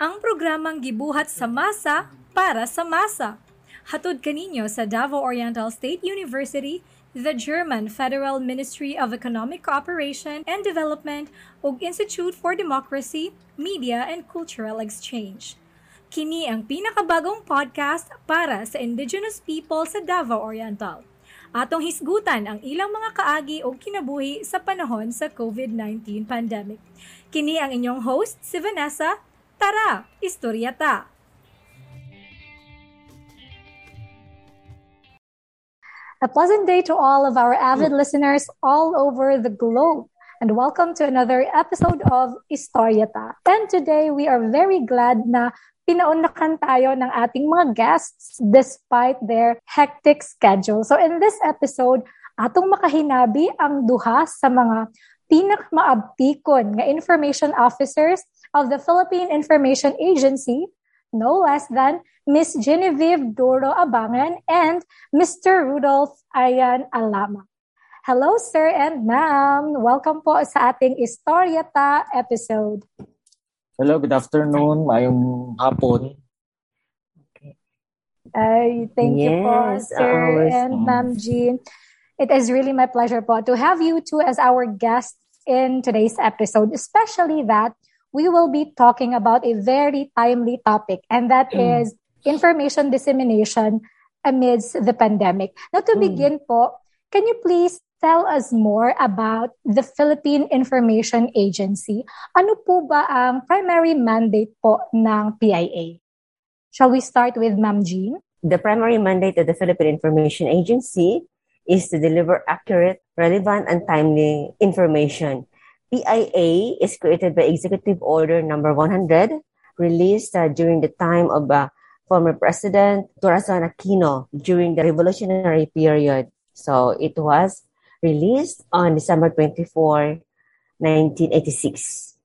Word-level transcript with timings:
ang 0.00 0.16
programang 0.16 0.80
gibuhat 0.80 1.28
sa 1.28 1.44
masa 1.44 2.08
para 2.32 2.64
sa 2.64 2.80
masa. 2.80 3.36
Hatod 3.92 4.24
kaninyo 4.24 4.64
sa 4.64 4.88
Davao 4.88 5.20
Oriental 5.20 5.68
State 5.68 6.00
University, 6.00 6.80
the 7.12 7.36
German 7.36 7.92
Federal 7.92 8.40
Ministry 8.40 8.96
of 8.96 9.12
Economic 9.12 9.60
Cooperation 9.60 10.40
and 10.48 10.64
Development 10.64 11.28
ug 11.60 11.84
Institute 11.84 12.32
for 12.32 12.56
Democracy, 12.56 13.36
Media 13.60 14.08
and 14.08 14.24
Cultural 14.24 14.80
Exchange. 14.80 15.60
Kini 16.08 16.48
ang 16.48 16.64
pinakabagong 16.64 17.44
podcast 17.44 18.08
para 18.24 18.64
sa 18.64 18.80
indigenous 18.80 19.44
people 19.44 19.84
sa 19.84 20.00
Davao 20.00 20.40
Oriental. 20.40 21.04
Atong 21.52 21.84
hisgutan 21.84 22.48
ang 22.48 22.58
ilang 22.64 22.88
mga 22.88 23.20
kaagi 23.20 23.60
o 23.60 23.76
kinabuhi 23.76 24.48
sa 24.48 24.64
panahon 24.64 25.12
sa 25.12 25.28
COVID-19 25.28 26.24
pandemic. 26.24 26.80
Kini 27.28 27.60
ang 27.60 27.68
inyong 27.68 28.00
host, 28.08 28.40
si 28.40 28.56
Vanessa, 28.56 29.20
Tara! 29.60 30.08
A 36.22 36.28
pleasant 36.32 36.64
day 36.66 36.80
to 36.80 36.96
all 36.96 37.28
of 37.28 37.36
our 37.36 37.52
avid 37.52 37.92
listeners 37.92 38.48
all 38.64 38.96
over 38.96 39.36
the 39.36 39.52
globe. 39.52 40.08
And 40.40 40.56
welcome 40.56 40.96
to 40.96 41.04
another 41.04 41.44
episode 41.52 42.00
of 42.08 42.40
Istoryata. 42.48 43.36
And 43.44 43.68
today 43.68 44.08
we 44.08 44.24
are 44.32 44.40
very 44.48 44.80
glad 44.80 45.28
na 45.28 45.52
pinaunlakan 45.84 46.64
tayo 46.64 46.96
ng 46.96 47.12
ating 47.12 47.44
mga 47.44 47.76
guests 47.76 48.40
despite 48.40 49.20
their 49.20 49.60
hectic 49.68 50.24
schedule. 50.24 50.88
So 50.88 50.96
in 50.96 51.20
this 51.20 51.36
episode, 51.44 52.00
atong 52.40 52.72
makahinabi 52.72 53.52
ang 53.60 53.84
duha 53.84 54.24
sa 54.24 54.48
mga 54.48 54.88
pinakmaabtikon 55.28 56.80
nga 56.80 56.84
information 56.88 57.52
officers 57.60 58.24
of 58.54 58.70
the 58.70 58.78
Philippine 58.78 59.30
Information 59.30 59.94
Agency, 60.02 60.66
no 61.12 61.38
less 61.38 61.66
than 61.68 62.02
Miss 62.26 62.54
Genevieve 62.58 63.34
Doro 63.34 63.70
Abangan 63.70 64.42
and 64.50 64.82
Mr. 65.14 65.62
Rudolph 65.62 66.18
Ayan 66.34 66.86
Alama. 66.94 67.46
Hello, 68.06 68.38
sir 68.38 68.66
and 68.66 69.06
ma'am. 69.06 69.78
Welcome 69.78 70.22
po 70.26 70.42
sa 70.42 70.74
ating 70.74 70.98
Istoryata 70.98 72.10
episode. 72.10 72.82
Hello, 73.78 73.98
good 74.02 74.12
afternoon. 74.12 74.82
Mayong 74.82 75.54
hapon. 75.60 76.18
Ay, 78.30 78.86
thank 78.94 79.18
yes, 79.18 79.26
you 79.26 79.32
po, 79.42 79.58
sir 79.82 80.14
always, 80.22 80.54
and 80.54 80.72
ma'am 80.86 81.18
Jean. 81.18 81.58
It 82.14 82.30
is 82.30 82.46
really 82.46 82.70
my 82.70 82.86
pleasure 82.86 83.22
po 83.22 83.42
to 83.42 83.58
have 83.58 83.82
you 83.82 83.98
two 83.98 84.22
as 84.22 84.38
our 84.38 84.70
guests 84.70 85.18
in 85.50 85.82
today's 85.82 86.14
episode, 86.14 86.70
especially 86.70 87.42
that 87.50 87.74
we 88.12 88.28
will 88.28 88.50
be 88.50 88.72
talking 88.76 89.14
about 89.14 89.46
a 89.46 89.54
very 89.54 90.10
timely 90.16 90.60
topic, 90.66 91.00
and 91.10 91.30
that 91.30 91.50
mm. 91.52 91.82
is 91.82 91.94
information 92.24 92.90
dissemination 92.90 93.80
amidst 94.24 94.76
the 94.84 94.92
pandemic. 94.92 95.56
Now, 95.72 95.80
to 95.80 95.94
mm. 95.96 96.00
begin 96.00 96.34
po, 96.46 96.74
can 97.10 97.26
you 97.26 97.38
please 97.42 97.80
tell 98.00 98.26
us 98.26 98.52
more 98.52 98.94
about 98.98 99.50
the 99.64 99.82
Philippine 99.82 100.48
Information 100.50 101.30
Agency? 101.36 102.04
Ano 102.36 102.56
po 102.66 102.86
ba 102.88 103.06
ang 103.08 103.46
primary 103.46 103.94
mandate 103.94 104.56
po 104.62 104.80
ng 104.92 105.36
PIA? 105.38 106.00
Shall 106.70 106.90
we 106.90 107.02
start 107.02 107.36
with 107.36 107.58
Ma'am 107.58 107.82
Jean? 107.84 108.18
The 108.40 108.56
primary 108.56 108.96
mandate 108.96 109.36
of 109.36 109.46
the 109.46 109.54
Philippine 109.54 110.00
Information 110.00 110.48
Agency 110.48 111.28
is 111.68 111.92
to 111.92 112.00
deliver 112.00 112.42
accurate, 112.48 113.04
relevant, 113.20 113.68
and 113.68 113.84
timely 113.84 114.50
information 114.58 115.49
PIA 115.92 116.78
is 116.80 116.96
created 116.96 117.34
by 117.34 117.42
Executive 117.42 118.00
Order 118.00 118.42
Number 118.42 118.72
100, 118.72 119.32
released 119.78 120.36
uh, 120.36 120.48
during 120.48 120.80
the 120.80 120.88
time 120.88 121.30
of 121.30 121.50
uh, 121.50 121.68
former 122.06 122.32
President 122.32 123.06
Corazon 123.20 123.62
Aquino 123.62 124.28
during 124.34 124.74
the 124.74 124.84
revolutionary 124.84 125.66
period. 125.66 126.30
So 126.54 126.90
it 126.98 127.14
was 127.16 127.62
released 128.02 128.62
on 128.72 128.94
December 128.94 129.30
24, 129.30 130.20
1986. 130.78 132.16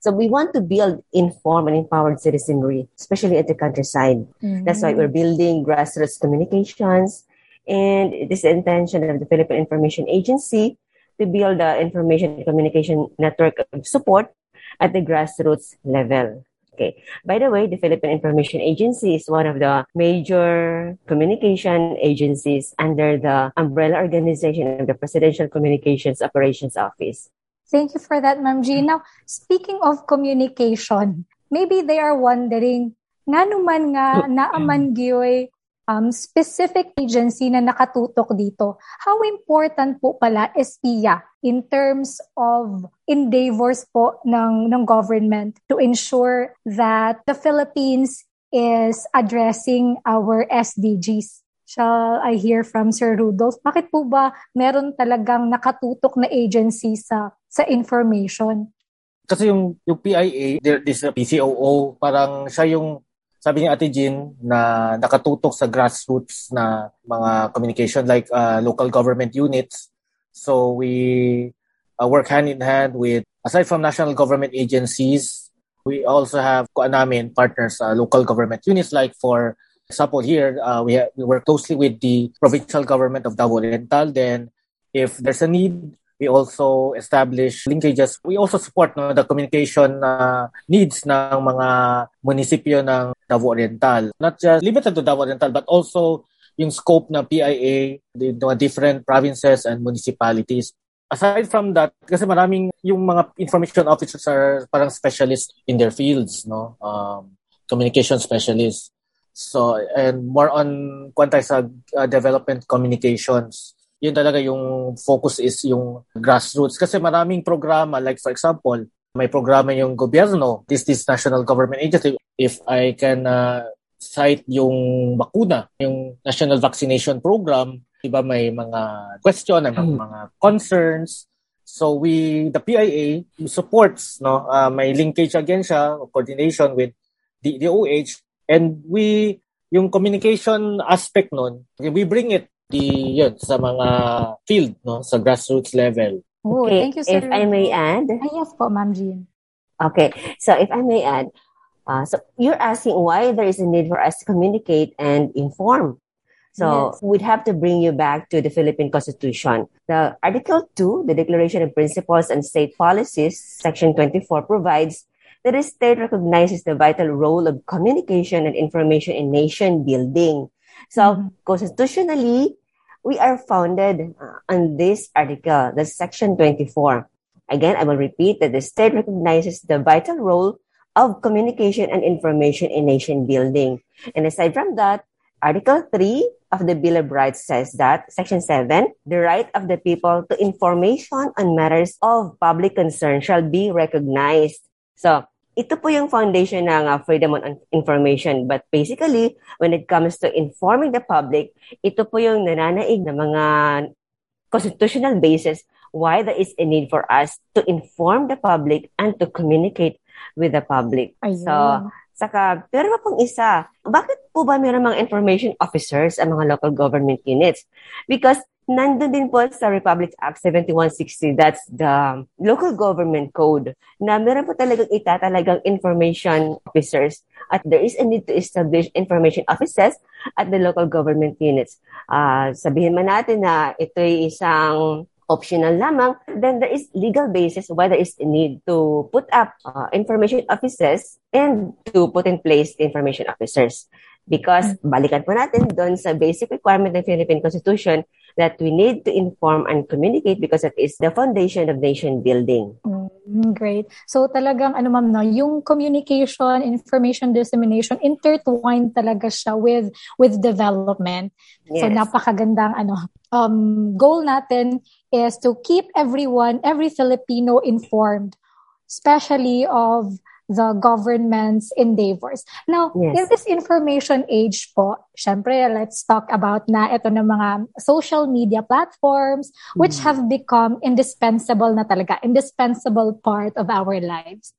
So 0.00 0.10
we 0.10 0.28
want 0.28 0.52
to 0.54 0.60
build 0.60 1.04
informed 1.12 1.68
and 1.68 1.76
empowered 1.78 2.20
citizenry, 2.20 2.88
especially 2.98 3.38
at 3.38 3.46
the 3.46 3.54
countryside. 3.54 4.26
Mm-hmm. 4.42 4.64
That's 4.64 4.82
why 4.82 4.94
we're 4.94 5.08
building 5.08 5.64
grassroots 5.64 6.20
communications. 6.20 7.24
And 7.68 8.12
it 8.12 8.32
is 8.32 8.42
the 8.42 8.50
intention 8.50 9.08
of 9.08 9.20
the 9.20 9.26
Philippine 9.26 9.58
Information 9.58 10.08
Agency 10.08 10.76
to 11.22 11.26
build 11.30 11.62
the 11.62 11.78
information 11.78 12.42
communication 12.42 13.06
network 13.18 13.62
of 13.62 13.86
support 13.86 14.34
at 14.82 14.90
the 14.90 15.00
grassroots 15.00 15.78
level. 15.86 16.42
Okay. 16.74 17.04
By 17.22 17.38
the 17.38 17.52
way, 17.52 17.68
the 17.68 17.76
Philippine 17.76 18.10
Information 18.10 18.60
Agency 18.64 19.14
is 19.14 19.28
one 19.28 19.46
of 19.46 19.60
the 19.60 19.84
major 19.94 20.96
communication 21.06 22.00
agencies 22.00 22.74
under 22.80 23.20
the 23.20 23.52
umbrella 23.60 24.00
organization 24.00 24.80
of 24.80 24.88
the 24.88 24.96
Presidential 24.96 25.46
Communications 25.52 26.24
Operations 26.24 26.76
Office. 26.76 27.28
Thank 27.68 27.92
you 27.94 28.00
for 28.00 28.20
that, 28.20 28.40
Ma'am 28.40 28.64
G. 28.64 28.80
Now, 28.80 29.04
speaking 29.28 29.80
of 29.84 30.08
communication, 30.08 31.28
maybe 31.52 31.84
they 31.84 32.00
are 32.00 32.16
wondering, 32.16 32.96
nga 33.28 33.44
naman 33.44 33.92
nga 33.92 34.24
oh. 34.24 34.28
naaman 34.28 34.96
giyoy 34.96 35.52
um, 35.92 36.08
specific 36.08 36.96
agency 36.96 37.52
na 37.52 37.60
nakatutok 37.60 38.32
dito. 38.32 38.80
How 39.04 39.20
important 39.28 40.00
po 40.00 40.16
pala 40.16 40.48
is 40.56 40.80
PIA 40.80 41.20
in 41.44 41.60
terms 41.68 42.16
of 42.36 42.88
endeavors 43.04 43.84
po 43.92 44.16
ng, 44.24 44.72
ng 44.72 44.82
government 44.88 45.60
to 45.68 45.76
ensure 45.76 46.56
that 46.64 47.20
the 47.28 47.36
Philippines 47.36 48.24
is 48.48 49.04
addressing 49.12 50.00
our 50.08 50.48
SDGs? 50.48 51.44
Shall 51.68 52.20
I 52.20 52.36
hear 52.36 52.64
from 52.64 52.92
Sir 52.92 53.16
Rudolph? 53.16 53.56
Bakit 53.64 53.88
po 53.88 54.04
ba 54.04 54.36
meron 54.52 54.92
talagang 54.92 55.48
nakatutok 55.48 56.20
na 56.20 56.28
agency 56.28 57.00
sa 57.00 57.32
sa 57.48 57.64
information? 57.64 58.68
Kasi 59.24 59.48
yung, 59.48 59.80
yung 59.88 59.96
PIA, 59.96 60.60
this 60.84 61.00
PCOO, 61.00 61.96
parang 61.96 62.50
siya 62.52 62.76
yung 62.76 63.00
sabi 63.42 63.66
ni 63.66 63.68
Ate 63.68 63.90
Jean 63.90 64.38
na 64.38 64.94
nakatutok 65.02 65.50
sa 65.50 65.66
grassroots 65.66 66.54
na 66.54 66.94
mga 67.02 67.50
communication 67.50 68.06
like 68.06 68.30
uh, 68.30 68.62
local 68.62 68.86
government 68.86 69.34
units. 69.34 69.90
So 70.30 70.78
we 70.78 71.50
uh, 71.98 72.06
work 72.06 72.30
hand 72.30 72.46
in 72.46 72.62
hand 72.62 72.94
with, 72.94 73.26
aside 73.42 73.66
from 73.66 73.82
national 73.82 74.14
government 74.14 74.54
agencies, 74.54 75.50
we 75.82 76.06
also 76.06 76.38
have 76.38 76.70
namin, 76.78 77.34
partners, 77.34 77.82
uh, 77.82 77.98
local 77.98 78.22
government 78.22 78.62
units 78.62 78.94
like 78.94 79.10
for 79.18 79.58
example 79.90 80.22
here, 80.22 80.62
uh, 80.62 80.86
we, 80.86 81.02
ha- 81.02 81.10
we 81.18 81.24
work 81.26 81.44
closely 81.44 81.74
with 81.74 81.98
the 81.98 82.30
provincial 82.38 82.84
government 82.86 83.26
of 83.26 83.36
Davao 83.36 83.58
Oriental. 83.58 84.06
Then 84.12 84.54
if 84.94 85.18
there's 85.18 85.42
a 85.42 85.48
need, 85.50 85.98
We 86.22 86.30
also 86.30 86.94
establish 86.94 87.66
linkages. 87.66 88.22
We 88.22 88.38
also 88.38 88.54
support 88.54 88.94
no, 88.94 89.10
the 89.10 89.26
communication 89.26 89.98
uh, 89.98 90.46
needs 90.70 91.02
ng 91.02 91.34
mga 91.42 91.68
munisipyo 92.22 92.78
ng 92.86 93.10
Davao 93.26 93.58
Oriental. 93.58 94.14
Not 94.22 94.38
just 94.38 94.62
limited 94.62 94.94
to 94.94 95.02
Davao 95.02 95.26
Oriental, 95.26 95.50
but 95.50 95.66
also 95.66 96.30
yung 96.54 96.70
scope 96.70 97.10
ng 97.10 97.26
PIA, 97.26 97.98
the, 98.14 98.38
the 98.38 98.54
different 98.54 99.02
provinces 99.02 99.66
and 99.66 99.82
municipalities. 99.82 100.70
Aside 101.10 101.50
from 101.50 101.74
that, 101.74 101.90
kasi 102.06 102.22
maraming 102.22 102.70
yung 102.86 103.02
mga 103.02 103.34
information 103.42 103.90
officers 103.90 104.22
are 104.30 104.62
parang 104.70 104.94
specialists 104.94 105.50
in 105.66 105.74
their 105.74 105.90
fields, 105.90 106.46
no? 106.46 106.78
Um, 106.78 107.34
communication 107.66 108.22
specialists. 108.22 108.94
So, 109.34 109.74
and 109.98 110.30
more 110.30 110.54
on 110.54 111.10
kwantay 111.18 111.42
uh, 111.50 112.06
development 112.06 112.70
communications 112.70 113.74
yun 114.02 114.10
talaga 114.10 114.42
yung 114.42 114.92
focus 114.98 115.38
is 115.38 115.62
yung 115.62 116.02
grassroots. 116.10 116.74
Kasi 116.74 116.98
maraming 116.98 117.46
programa, 117.46 118.02
like 118.02 118.18
for 118.18 118.34
example, 118.34 118.82
may 119.14 119.30
programa 119.30 119.70
yung 119.70 119.94
gobyerno, 119.94 120.66
this 120.66 120.82
this 120.82 121.06
national 121.06 121.46
government 121.46 121.86
agency. 121.86 122.18
If 122.34 122.58
I 122.66 122.98
can 122.98 123.30
uh, 123.30 123.70
cite 124.02 124.42
yung 124.50 125.14
bakuna, 125.14 125.70
yung 125.78 126.18
national 126.26 126.58
vaccination 126.58 127.22
program, 127.22 127.86
iba 128.02 128.26
may 128.26 128.50
mga 128.50 128.80
question, 129.22 129.62
may 129.62 129.70
hmm. 129.70 129.94
mga 129.94 130.18
concerns. 130.42 131.30
So 131.62 131.94
we, 131.94 132.50
the 132.50 132.58
PIA 132.58 133.24
supports, 133.46 134.18
no, 134.20 134.44
uh, 134.50 134.68
may 134.68 134.92
linkage 134.92 135.38
again 135.38 135.62
siya, 135.62 135.94
coordination 136.10 136.74
with 136.74 136.92
the 137.40 137.56
DOH, 137.56 138.20
and 138.50 138.82
we, 138.84 139.38
yung 139.70 139.88
communication 139.88 140.82
aspect 140.84 141.32
nun, 141.32 141.64
we 141.80 142.04
bring 142.04 142.34
it 142.34 142.51
the 142.72 142.84
yun, 143.20 143.36
sa 143.38 143.60
mga 143.60 143.88
field, 144.48 144.74
no, 144.82 145.04
sa 145.04 145.20
grassroots 145.20 145.76
level. 145.76 146.24
Oh, 146.42 146.66
okay. 146.66 146.88
thank 146.88 146.96
you, 146.96 147.04
sir. 147.04 147.22
If 147.22 147.30
I 147.30 147.44
may 147.44 147.70
add. 147.70 148.10
Ah, 148.10 148.32
yes 148.32 148.50
po, 148.58 148.66
Ma'am 148.66 148.90
Jean. 148.90 149.30
Okay. 149.78 150.10
So 150.38 150.54
if 150.54 150.70
I 150.70 150.82
may 150.82 151.02
add, 151.02 151.30
uh, 151.86 152.04
so 152.04 152.18
you're 152.38 152.58
asking 152.58 152.94
why 152.94 153.32
there 153.32 153.46
is 153.46 153.58
a 153.58 153.66
need 153.66 153.88
for 153.88 154.00
us 154.00 154.18
to 154.18 154.24
communicate 154.24 154.94
and 154.98 155.30
inform. 155.34 155.98
So 156.52 156.92
yes. 156.92 157.02
we'd 157.02 157.22
have 157.22 157.44
to 157.44 157.54
bring 157.54 157.80
you 157.80 157.92
back 157.92 158.28
to 158.30 158.42
the 158.42 158.50
Philippine 158.50 158.90
Constitution. 158.90 159.66
The 159.88 160.16
Article 160.22 160.68
2, 160.76 161.04
the 161.08 161.14
Declaration 161.14 161.62
of 161.62 161.74
Principles 161.74 162.28
and 162.28 162.44
State 162.44 162.76
Policies, 162.76 163.40
Section 163.40 163.94
24, 163.94 164.42
provides 164.42 165.06
that 165.44 165.52
the 165.52 165.62
state 165.62 165.98
recognizes 165.98 166.62
the 166.62 166.74
vital 166.74 167.08
role 167.08 167.48
of 167.48 167.64
communication 167.66 168.46
and 168.46 168.54
information 168.54 169.14
in 169.14 169.30
nation 169.30 169.84
building. 169.84 170.50
So, 170.90 171.02
mm-hmm. 171.02 171.28
constitutionally, 171.44 172.54
we 173.02 173.18
are 173.18 173.38
founded 173.38 174.14
uh, 174.20 174.38
on 174.48 174.76
this 174.76 175.10
article, 175.14 175.72
the 175.74 175.84
section 175.84 176.36
24. 176.36 177.08
Again, 177.50 177.76
I 177.76 177.84
will 177.84 177.96
repeat 177.96 178.40
that 178.40 178.52
the 178.52 178.60
state 178.60 178.94
recognizes 178.94 179.60
the 179.62 179.78
vital 179.78 180.16
role 180.16 180.58
of 180.94 181.22
communication 181.22 181.90
and 181.90 182.04
information 182.04 182.70
in 182.70 182.86
nation 182.86 183.26
building. 183.26 183.82
And 184.14 184.26
aside 184.26 184.54
from 184.54 184.76
that, 184.76 185.04
Article 185.42 185.82
3 185.92 186.30
of 186.52 186.66
the 186.66 186.76
Bill 186.76 186.96
of 186.96 187.10
Rights 187.10 187.44
says 187.44 187.72
that, 187.72 188.12
Section 188.12 188.40
7, 188.40 188.94
the 189.06 189.18
right 189.18 189.50
of 189.54 189.66
the 189.66 189.76
people 189.76 190.24
to 190.30 190.38
information 190.38 191.32
on 191.36 191.56
matters 191.56 191.98
of 192.00 192.38
public 192.38 192.76
concern 192.76 193.20
shall 193.20 193.42
be 193.42 193.72
recognized. 193.72 194.60
So, 194.94 195.24
ito 195.52 195.76
po 195.76 195.92
yung 195.92 196.08
foundation 196.08 196.64
ng 196.64 196.88
uh, 196.88 196.98
freedom 197.04 197.36
on 197.36 197.60
information. 197.72 198.48
But 198.48 198.64
basically, 198.72 199.36
when 199.60 199.76
it 199.76 199.84
comes 199.84 200.16
to 200.24 200.32
informing 200.32 200.96
the 200.96 201.04
public, 201.04 201.52
ito 201.84 202.08
po 202.08 202.16
yung 202.16 202.48
nananaig 202.48 203.04
na 203.04 203.12
mga 203.12 203.44
constitutional 204.48 205.20
basis 205.20 205.64
why 205.92 206.24
there 206.24 206.36
is 206.36 206.56
a 206.56 206.64
need 206.64 206.88
for 206.88 207.04
us 207.12 207.36
to 207.52 207.60
inform 207.68 208.28
the 208.32 208.36
public 208.40 208.88
and 208.96 209.12
to 209.20 209.28
communicate 209.28 210.00
with 210.36 210.56
the 210.56 210.64
public. 210.64 211.12
Ayun. 211.20 211.44
So, 211.44 211.54
saka, 212.16 212.64
pero 212.72 212.96
pang 213.04 213.20
isa, 213.20 213.68
bakit 213.84 214.16
po 214.32 214.48
ba 214.48 214.56
mayroon 214.56 214.88
mga 214.88 215.04
information 215.04 215.52
officers 215.60 216.16
ang 216.16 216.32
mga 216.32 216.56
local 216.56 216.72
government 216.72 217.20
units? 217.28 217.68
Because 218.08 218.40
nandun 218.70 219.10
din 219.10 219.26
po 219.26 219.42
sa 219.50 219.68
Republic 219.68 220.14
Act 220.22 220.38
7160, 220.40 221.34
that's 221.34 221.62
the 221.66 222.22
local 222.38 222.74
government 222.74 223.34
code, 223.34 223.74
na 223.98 224.18
meron 224.22 224.46
po 224.46 224.54
talagang 224.54 224.90
ita 224.90 225.18
talagang 225.18 225.62
information 225.66 226.58
officers 226.66 227.26
at 227.50 227.62
there 227.66 227.82
is 227.82 227.98
a 227.98 228.04
need 228.06 228.26
to 228.26 228.34
establish 228.34 228.86
information 228.94 229.42
offices 229.50 229.98
at 230.38 230.50
the 230.50 230.58
local 230.58 230.86
government 230.86 231.36
units. 231.42 231.82
Uh, 232.06 232.54
sabihin 232.54 232.94
man 232.94 233.10
natin 233.10 233.42
na 233.42 233.74
ito 233.78 233.98
ay 233.98 234.30
isang 234.30 235.06
optional 235.32 235.72
lamang, 235.80 236.18
then 236.28 236.60
there 236.60 236.70
is 236.70 236.92
legal 236.92 237.28
basis 237.32 237.72
why 237.72 237.88
there 237.88 237.98
is 237.98 238.14
a 238.20 238.26
need 238.26 238.60
to 238.68 239.08
put 239.08 239.24
up 239.32 239.56
uh, 239.64 239.88
information 239.92 240.44
offices 240.52 241.18
and 241.32 241.72
to 241.88 242.12
put 242.12 242.28
in 242.28 242.36
place 242.38 242.76
the 242.76 242.84
information 242.84 243.24
officers. 243.26 243.88
Because 244.28 244.78
mm. 244.78 244.86
balikan 244.86 245.26
po 245.26 245.34
natin 245.34 245.66
doon 245.70 245.98
sa 245.98 246.14
basic 246.14 246.50
requirement 246.50 246.94
ng 246.94 247.04
Philippine 247.04 247.42
Constitution 247.42 248.06
that 248.36 248.56
we 248.60 248.70
need 248.70 249.04
to 249.04 249.12
inform 249.12 249.66
and 249.66 249.88
communicate 249.88 250.40
because 250.40 250.64
it 250.64 250.72
is 250.76 250.96
the 250.96 251.10
foundation 251.10 251.68
of 251.68 251.78
nation 251.78 252.22
building. 252.22 252.76
Mm, 252.86 253.52
great. 253.52 253.86
So 254.08 254.28
talagang 254.28 254.72
ano 254.72 254.88
ma'am 254.88 255.12
no, 255.12 255.20
yung 255.20 255.62
communication, 255.62 256.64
information 256.64 257.32
dissemination 257.32 258.00
intertwined 258.00 258.96
talaga 258.96 259.28
siya 259.28 259.58
with 259.58 259.92
with 260.16 260.40
development. 260.40 261.32
Yes. 261.68 261.84
So 261.84 261.86
napakagandang 261.92 262.72
ano 262.72 263.12
um 263.32 263.92
goal 263.96 264.24
natin 264.24 264.80
is 265.12 265.36
to 265.44 265.56
keep 265.60 265.88
everyone, 265.92 266.60
every 266.64 266.88
Filipino 266.88 267.60
informed, 267.60 268.36
especially 268.88 269.68
of 269.68 270.16
the 270.54 270.76
government's 270.78 271.72
endeavors. 271.76 272.44
Now, 272.68 272.92
yes. 272.94 273.18
in 273.18 273.24
this 273.28 273.44
information 273.46 274.24
age 274.28 274.72
po, 274.74 274.96
syempre, 275.16 275.66
let's 275.72 276.04
talk 276.04 276.28
about 276.30 276.68
na 276.68 276.92
ito 276.92 277.08
ng 277.08 277.26
mga 277.26 277.48
social 277.80 278.26
media 278.26 278.62
platforms 278.62 279.50
which 279.74 279.98
mm. 280.00 280.04
have 280.04 280.18
become 280.28 280.78
indispensable 280.84 281.72
na 281.74 281.84
talaga, 281.84 282.20
indispensable 282.22 283.16
part 283.24 283.56
of 283.56 283.68
our 283.72 283.98
lives. 284.00 284.54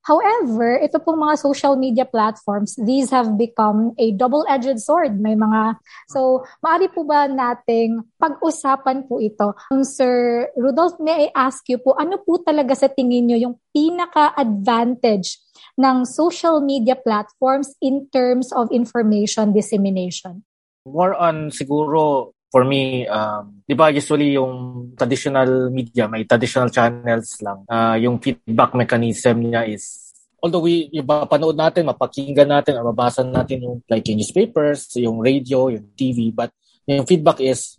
However, 0.00 0.80
ito 0.80 0.96
pong 0.96 1.20
mga 1.20 1.36
social 1.36 1.76
media 1.76 2.08
platforms, 2.08 2.72
these 2.80 3.12
have 3.12 3.36
become 3.36 3.92
a 4.00 4.16
double-edged 4.16 4.80
sword. 4.80 5.20
May 5.20 5.36
mga, 5.36 5.76
so, 6.08 6.40
maaari 6.64 6.88
po 6.88 7.04
ba 7.04 7.28
nating 7.28 8.00
pag-usapan 8.16 9.04
po 9.04 9.20
ito? 9.20 9.52
Um, 9.68 9.84
Sir 9.84 10.48
Rudolph, 10.56 10.96
may 11.04 11.28
I 11.28 11.36
ask 11.36 11.68
you 11.68 11.76
po, 11.76 11.92
ano 12.00 12.16
po 12.16 12.40
talaga 12.40 12.72
sa 12.72 12.88
tingin 12.88 13.28
nyo 13.28 13.36
yung 13.36 13.54
pinaka-advantage 13.76 15.36
ng 15.76 16.08
social 16.08 16.64
media 16.64 16.96
platforms 16.96 17.76
in 17.84 18.08
terms 18.08 18.56
of 18.56 18.72
information 18.72 19.52
dissemination? 19.52 20.48
More 20.88 21.12
on 21.12 21.52
siguro 21.52 22.32
for 22.50 22.66
me, 22.66 23.06
um, 23.06 23.62
di 23.62 23.78
ba 23.78 23.94
usually 23.94 24.34
yung 24.34 24.92
traditional 24.98 25.70
media, 25.70 26.10
may 26.10 26.26
traditional 26.26 26.68
channels 26.68 27.38
lang. 27.40 27.62
Uh, 27.70 27.96
yung 28.02 28.18
feedback 28.18 28.74
mechanism 28.74 29.46
niya 29.46 29.70
is 29.70 30.10
although 30.42 30.66
we 30.66 30.90
yung 30.90 31.06
panood 31.06 31.54
natin, 31.54 31.86
mapakinggan 31.86 32.50
natin, 32.50 32.82
mababasa 32.82 33.22
natin 33.22 33.62
yung 33.62 33.76
like 33.86 34.04
yung 34.10 34.18
newspapers, 34.18 34.90
yung 34.98 35.22
radio, 35.22 35.70
yung 35.70 35.94
TV, 35.94 36.34
but 36.34 36.50
yung 36.90 37.06
feedback 37.06 37.38
is 37.38 37.78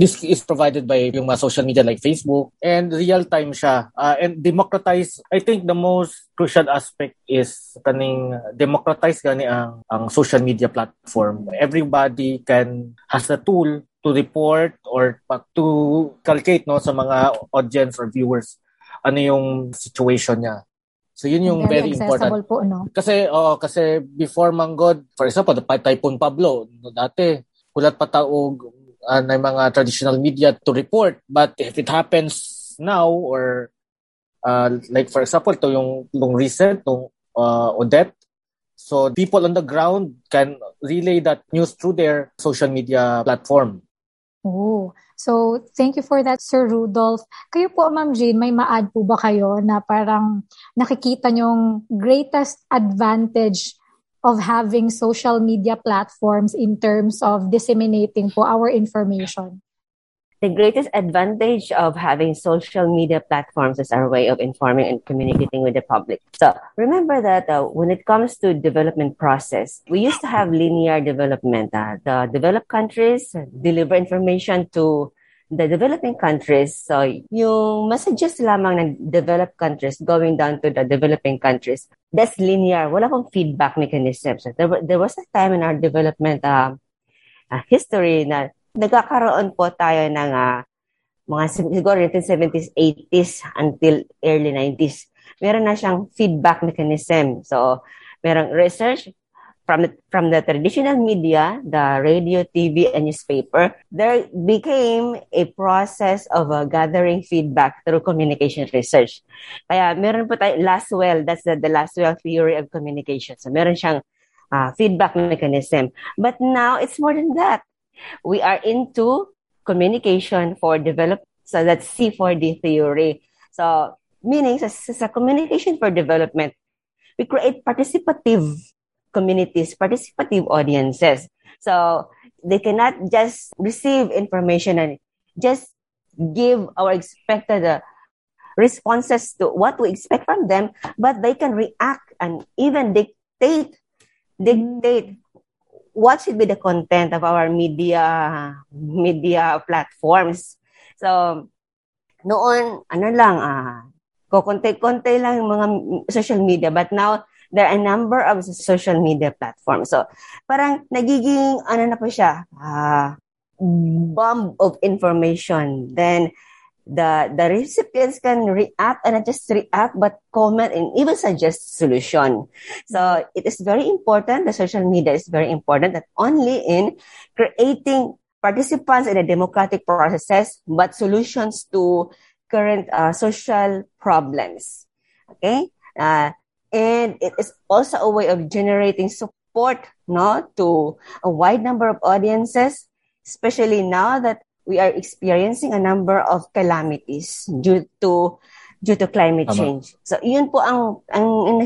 this 0.00 0.16
is 0.24 0.40
provided 0.40 0.88
by 0.88 1.12
yung 1.12 1.28
mga 1.28 1.44
social 1.44 1.60
media 1.60 1.84
like 1.84 2.00
Facebook 2.00 2.56
and 2.64 2.88
real 2.96 3.20
time 3.28 3.52
siya 3.52 3.92
uh, 3.92 4.16
and 4.16 4.40
democratize 4.40 5.20
I 5.28 5.44
think 5.44 5.68
the 5.68 5.76
most 5.76 6.32
crucial 6.32 6.72
aspect 6.72 7.20
is 7.28 7.76
kaning 7.84 8.32
democratize 8.56 9.20
gani 9.20 9.44
ang 9.44 9.84
ang 9.92 10.08
social 10.08 10.40
media 10.40 10.72
platform 10.72 11.52
everybody 11.52 12.40
can 12.40 12.96
has 13.12 13.28
a 13.28 13.36
tool 13.36 13.84
to 14.00 14.12
report 14.12 14.76
or 14.88 15.20
to 15.52 15.64
calculate 16.24 16.64
no 16.64 16.80
sa 16.80 16.92
mga 16.92 17.36
audience 17.52 18.00
or 18.00 18.08
viewers 18.08 18.56
ano 19.04 19.18
yung 19.20 19.46
situation 19.76 20.40
niya 20.40 20.64
So 21.20 21.28
yun 21.28 21.44
yung 21.44 21.68
very, 21.68 21.92
very 21.92 22.00
important. 22.00 22.48
Po, 22.48 22.64
no? 22.64 22.88
Kasi 22.96 23.28
oh, 23.28 23.60
kasi 23.60 24.00
before 24.00 24.56
Manggod, 24.56 25.04
for 25.12 25.28
example, 25.28 25.52
the 25.52 25.60
Typhoon 25.60 26.16
Pablo, 26.16 26.64
no, 26.80 26.88
dati 26.88 27.36
kulat 27.76 28.00
pa 28.00 28.08
taog 28.08 28.72
uh, 29.04 29.20
ng 29.20 29.36
mga 29.36 29.76
traditional 29.76 30.16
media 30.16 30.56
to 30.56 30.72
report. 30.72 31.20
But 31.28 31.52
if 31.60 31.76
it 31.76 31.92
happens 31.92 32.72
now 32.80 33.12
or 33.12 33.68
uh, 34.48 34.80
like 34.88 35.12
for 35.12 35.20
example, 35.20 35.52
to 35.60 35.68
yung, 35.68 36.08
yung 36.08 36.32
recent, 36.32 36.88
yung 36.88 37.12
uh, 37.36 37.76
Odette, 37.76 38.16
so 38.72 39.12
people 39.12 39.44
on 39.44 39.52
the 39.52 39.60
ground 39.60 40.24
can 40.32 40.56
relay 40.80 41.20
that 41.20 41.44
news 41.52 41.76
through 41.76 42.00
their 42.00 42.32
social 42.40 42.72
media 42.72 43.20
platform. 43.28 43.84
Oh, 44.40 44.96
so 45.20 45.60
thank 45.76 46.00
you 46.00 46.04
for 46.04 46.24
that, 46.24 46.40
Sir 46.40 46.64
Rudolph. 46.64 47.20
Kayo 47.52 47.68
po, 47.68 47.92
Ma'am 47.92 48.16
Jean, 48.16 48.40
may 48.40 48.48
ma-add 48.48 48.88
po 48.88 49.04
ba 49.04 49.20
kayo 49.20 49.60
na 49.60 49.84
parang 49.84 50.48
nakikita 50.72 51.28
nyong 51.28 51.84
greatest 51.92 52.64
advantage 52.72 53.76
of 54.24 54.40
having 54.40 54.88
social 54.88 55.40
media 55.40 55.76
platforms 55.76 56.56
in 56.56 56.80
terms 56.80 57.20
of 57.20 57.52
disseminating 57.52 58.32
po 58.32 58.48
our 58.48 58.72
information? 58.72 59.60
The 60.40 60.48
greatest 60.48 60.88
advantage 60.94 61.70
of 61.72 61.96
having 61.96 62.32
social 62.32 62.88
media 62.88 63.20
platforms 63.20 63.78
is 63.78 63.92
our 63.92 64.08
way 64.08 64.28
of 64.28 64.40
informing 64.40 64.88
and 64.88 65.04
communicating 65.04 65.60
with 65.60 65.74
the 65.74 65.82
public. 65.82 66.22
So 66.32 66.56
remember 66.76 67.20
that 67.20 67.44
uh, 67.50 67.64
when 67.64 67.90
it 67.90 68.06
comes 68.06 68.38
to 68.38 68.54
development 68.54 69.18
process, 69.18 69.82
we 69.90 70.00
used 70.00 70.22
to 70.22 70.28
have 70.28 70.48
linear 70.48 70.98
development. 71.00 71.74
Uh, 71.74 72.00
the 72.02 72.30
developed 72.32 72.68
countries 72.68 73.36
deliver 73.60 73.94
information 73.94 74.68
to 74.72 75.12
the 75.50 75.68
developing 75.68 76.14
countries, 76.14 76.78
so 76.78 77.02
yung 77.28 77.90
messages 77.90 78.38
lamang 78.38 78.78
ng 78.80 79.10
developed 79.10 79.58
countries 79.58 80.00
going 80.00 80.38
down 80.38 80.62
to 80.62 80.70
the 80.70 80.86
developing 80.86 81.42
countries, 81.42 81.90
that's 82.14 82.38
linear. 82.38 82.88
Wala 82.88 83.10
pong 83.10 83.28
feedback 83.34 83.76
mechanism. 83.76 84.38
So 84.38 84.54
there, 84.56 84.70
there 84.80 85.02
was 85.02 85.18
a 85.18 85.26
time 85.34 85.52
in 85.52 85.62
our 85.66 85.74
development 85.74 86.46
uh, 86.46 86.78
uh, 87.50 87.62
history 87.68 88.24
na 88.24 88.48
nagkakaroon 88.74 89.54
po 89.56 89.70
tayo 89.74 90.06
ng 90.10 90.30
uh, 90.34 90.60
mga 91.30 91.44
siguro 91.50 91.96
1970s, 91.98 92.74
80s 92.74 93.32
until 93.54 94.02
early 94.22 94.50
90s. 94.50 95.06
Meron 95.38 95.66
na 95.66 95.78
siyang 95.78 96.10
feedback 96.12 96.60
mechanism. 96.66 97.46
So, 97.46 97.86
merong 98.26 98.50
research, 98.50 99.08
from 99.70 99.86
the, 99.86 99.94
from 100.10 100.34
the 100.34 100.42
traditional 100.42 100.98
media, 100.98 101.62
the 101.62 102.02
radio, 102.02 102.42
TV, 102.42 102.90
and 102.90 103.06
newspaper, 103.06 103.70
there 103.92 104.26
became 104.26 105.14
a 105.30 105.46
process 105.54 106.26
of 106.34 106.50
uh, 106.50 106.64
gathering 106.66 107.22
feedback 107.22 107.86
through 107.86 108.02
communication 108.02 108.66
research. 108.74 109.22
Kaya 109.70 109.94
meron 109.94 110.26
po 110.26 110.34
tayo 110.34 110.58
Laswell, 110.58 111.22
that's 111.22 111.46
the, 111.46 111.54
the 111.54 111.70
Laswell 111.70 112.18
theory 112.18 112.58
of 112.58 112.66
communication. 112.74 113.38
So 113.38 113.54
meron 113.54 113.78
siyang 113.78 114.02
uh, 114.50 114.74
feedback 114.74 115.14
mechanism. 115.14 115.94
But 116.18 116.42
now 116.42 116.82
it's 116.82 116.98
more 116.98 117.14
than 117.14 117.30
that. 117.38 117.62
We 118.24 118.42
are 118.42 118.60
into 118.62 119.28
communication 119.64 120.56
for 120.56 120.78
develop. 120.78 121.20
So 121.44 121.64
that's 121.64 121.86
C4D 121.94 122.62
theory. 122.62 123.22
So 123.52 123.96
meaning 124.22 124.58
sa, 124.58 124.68
sa 124.68 125.08
communication 125.08 125.78
for 125.78 125.90
development, 125.90 126.54
we 127.18 127.26
create 127.26 127.64
participative 127.64 128.56
communities, 129.12 129.74
participative 129.74 130.46
audiences. 130.48 131.28
So 131.60 132.08
they 132.42 132.58
cannot 132.58 133.10
just 133.10 133.52
receive 133.58 134.10
information 134.10 134.78
and 134.78 134.98
just 135.36 135.68
give 136.16 136.68
our 136.76 136.92
expected 136.92 137.64
uh, 137.64 137.80
responses 138.56 139.34
to 139.40 139.48
what 139.48 139.80
we 139.80 139.90
expect 139.90 140.24
from 140.24 140.48
them, 140.48 140.70
but 140.98 141.22
they 141.22 141.34
can 141.34 141.52
react 141.52 142.12
and 142.20 142.44
even 142.56 142.92
dictate 142.92 143.76
dictate 144.40 145.19
what 145.92 146.22
should 146.22 146.38
be 146.38 146.46
the 146.46 146.58
content 146.58 147.12
of 147.12 147.22
our 147.24 147.48
media 147.48 148.04
media 148.74 149.58
platforms. 149.66 150.56
So 151.00 151.48
noon 152.22 152.84
ano 152.86 153.06
lang 153.10 153.36
ah 153.40 153.88
kukonti-konti 154.30 155.18
lang 155.18 155.42
yung 155.42 155.50
mga 155.50 155.66
social 156.12 156.38
media 156.38 156.70
but 156.70 156.94
now 156.94 157.26
there 157.50 157.66
are 157.66 157.74
a 157.74 157.82
number 157.82 158.22
of 158.22 158.46
social 158.46 159.00
media 159.02 159.34
platforms. 159.34 159.90
So 159.90 160.06
parang 160.46 160.86
nagiging 160.92 161.66
ano 161.66 161.82
na 161.86 161.98
po 161.98 162.06
siya 162.06 162.46
ah 162.54 163.18
bomb 163.60 164.56
of 164.56 164.80
information. 164.80 165.92
Then 165.92 166.32
the 166.86 167.32
the 167.36 167.48
recipients 167.50 168.20
can 168.20 168.44
react 168.46 169.04
and 169.04 169.14
not 169.14 169.26
just 169.26 169.48
react 169.50 169.98
but 169.98 170.18
comment 170.32 170.72
and 170.72 170.92
even 170.96 171.16
suggest 171.16 171.76
solution. 171.76 172.48
So 172.86 173.24
it 173.34 173.46
is 173.46 173.60
very 173.60 173.86
important 173.88 174.46
the 174.46 174.52
social 174.52 174.88
media 174.88 175.12
is 175.12 175.28
very 175.28 175.50
important 175.50 175.94
that 175.94 176.06
only 176.16 176.58
in 176.66 176.96
creating 177.36 178.16
participants 178.42 179.08
in 179.08 179.14
the 179.14 179.22
democratic 179.22 179.86
processes 179.86 180.62
but 180.66 180.94
solutions 180.94 181.64
to 181.72 182.10
current 182.50 182.88
uh, 182.92 183.12
social 183.12 183.84
problems. 184.00 184.86
Okay? 185.30 185.68
Uh, 185.98 186.32
and 186.72 187.18
it 187.20 187.34
is 187.38 187.52
also 187.68 187.98
a 187.98 188.10
way 188.10 188.28
of 188.28 188.48
generating 188.48 189.08
support 189.08 189.86
no 190.06 190.46
to 190.56 190.96
a 191.22 191.30
wide 191.30 191.62
number 191.62 191.88
of 191.88 191.98
audiences 192.02 192.86
especially 193.26 193.82
now 193.82 194.18
that 194.18 194.42
we 194.70 194.78
are 194.78 194.94
experiencing 194.94 195.74
a 195.74 195.82
number 195.82 196.22
of 196.22 196.46
calamities 196.54 197.50
due 197.50 197.90
to 197.98 198.38
due 198.78 198.94
to 198.94 199.10
climate 199.10 199.50
Tama. 199.50 199.58
change. 199.58 199.98
So, 200.06 200.22
yun 200.22 200.46
po 200.48 200.62
ang, 200.62 201.02
ang 201.10 201.58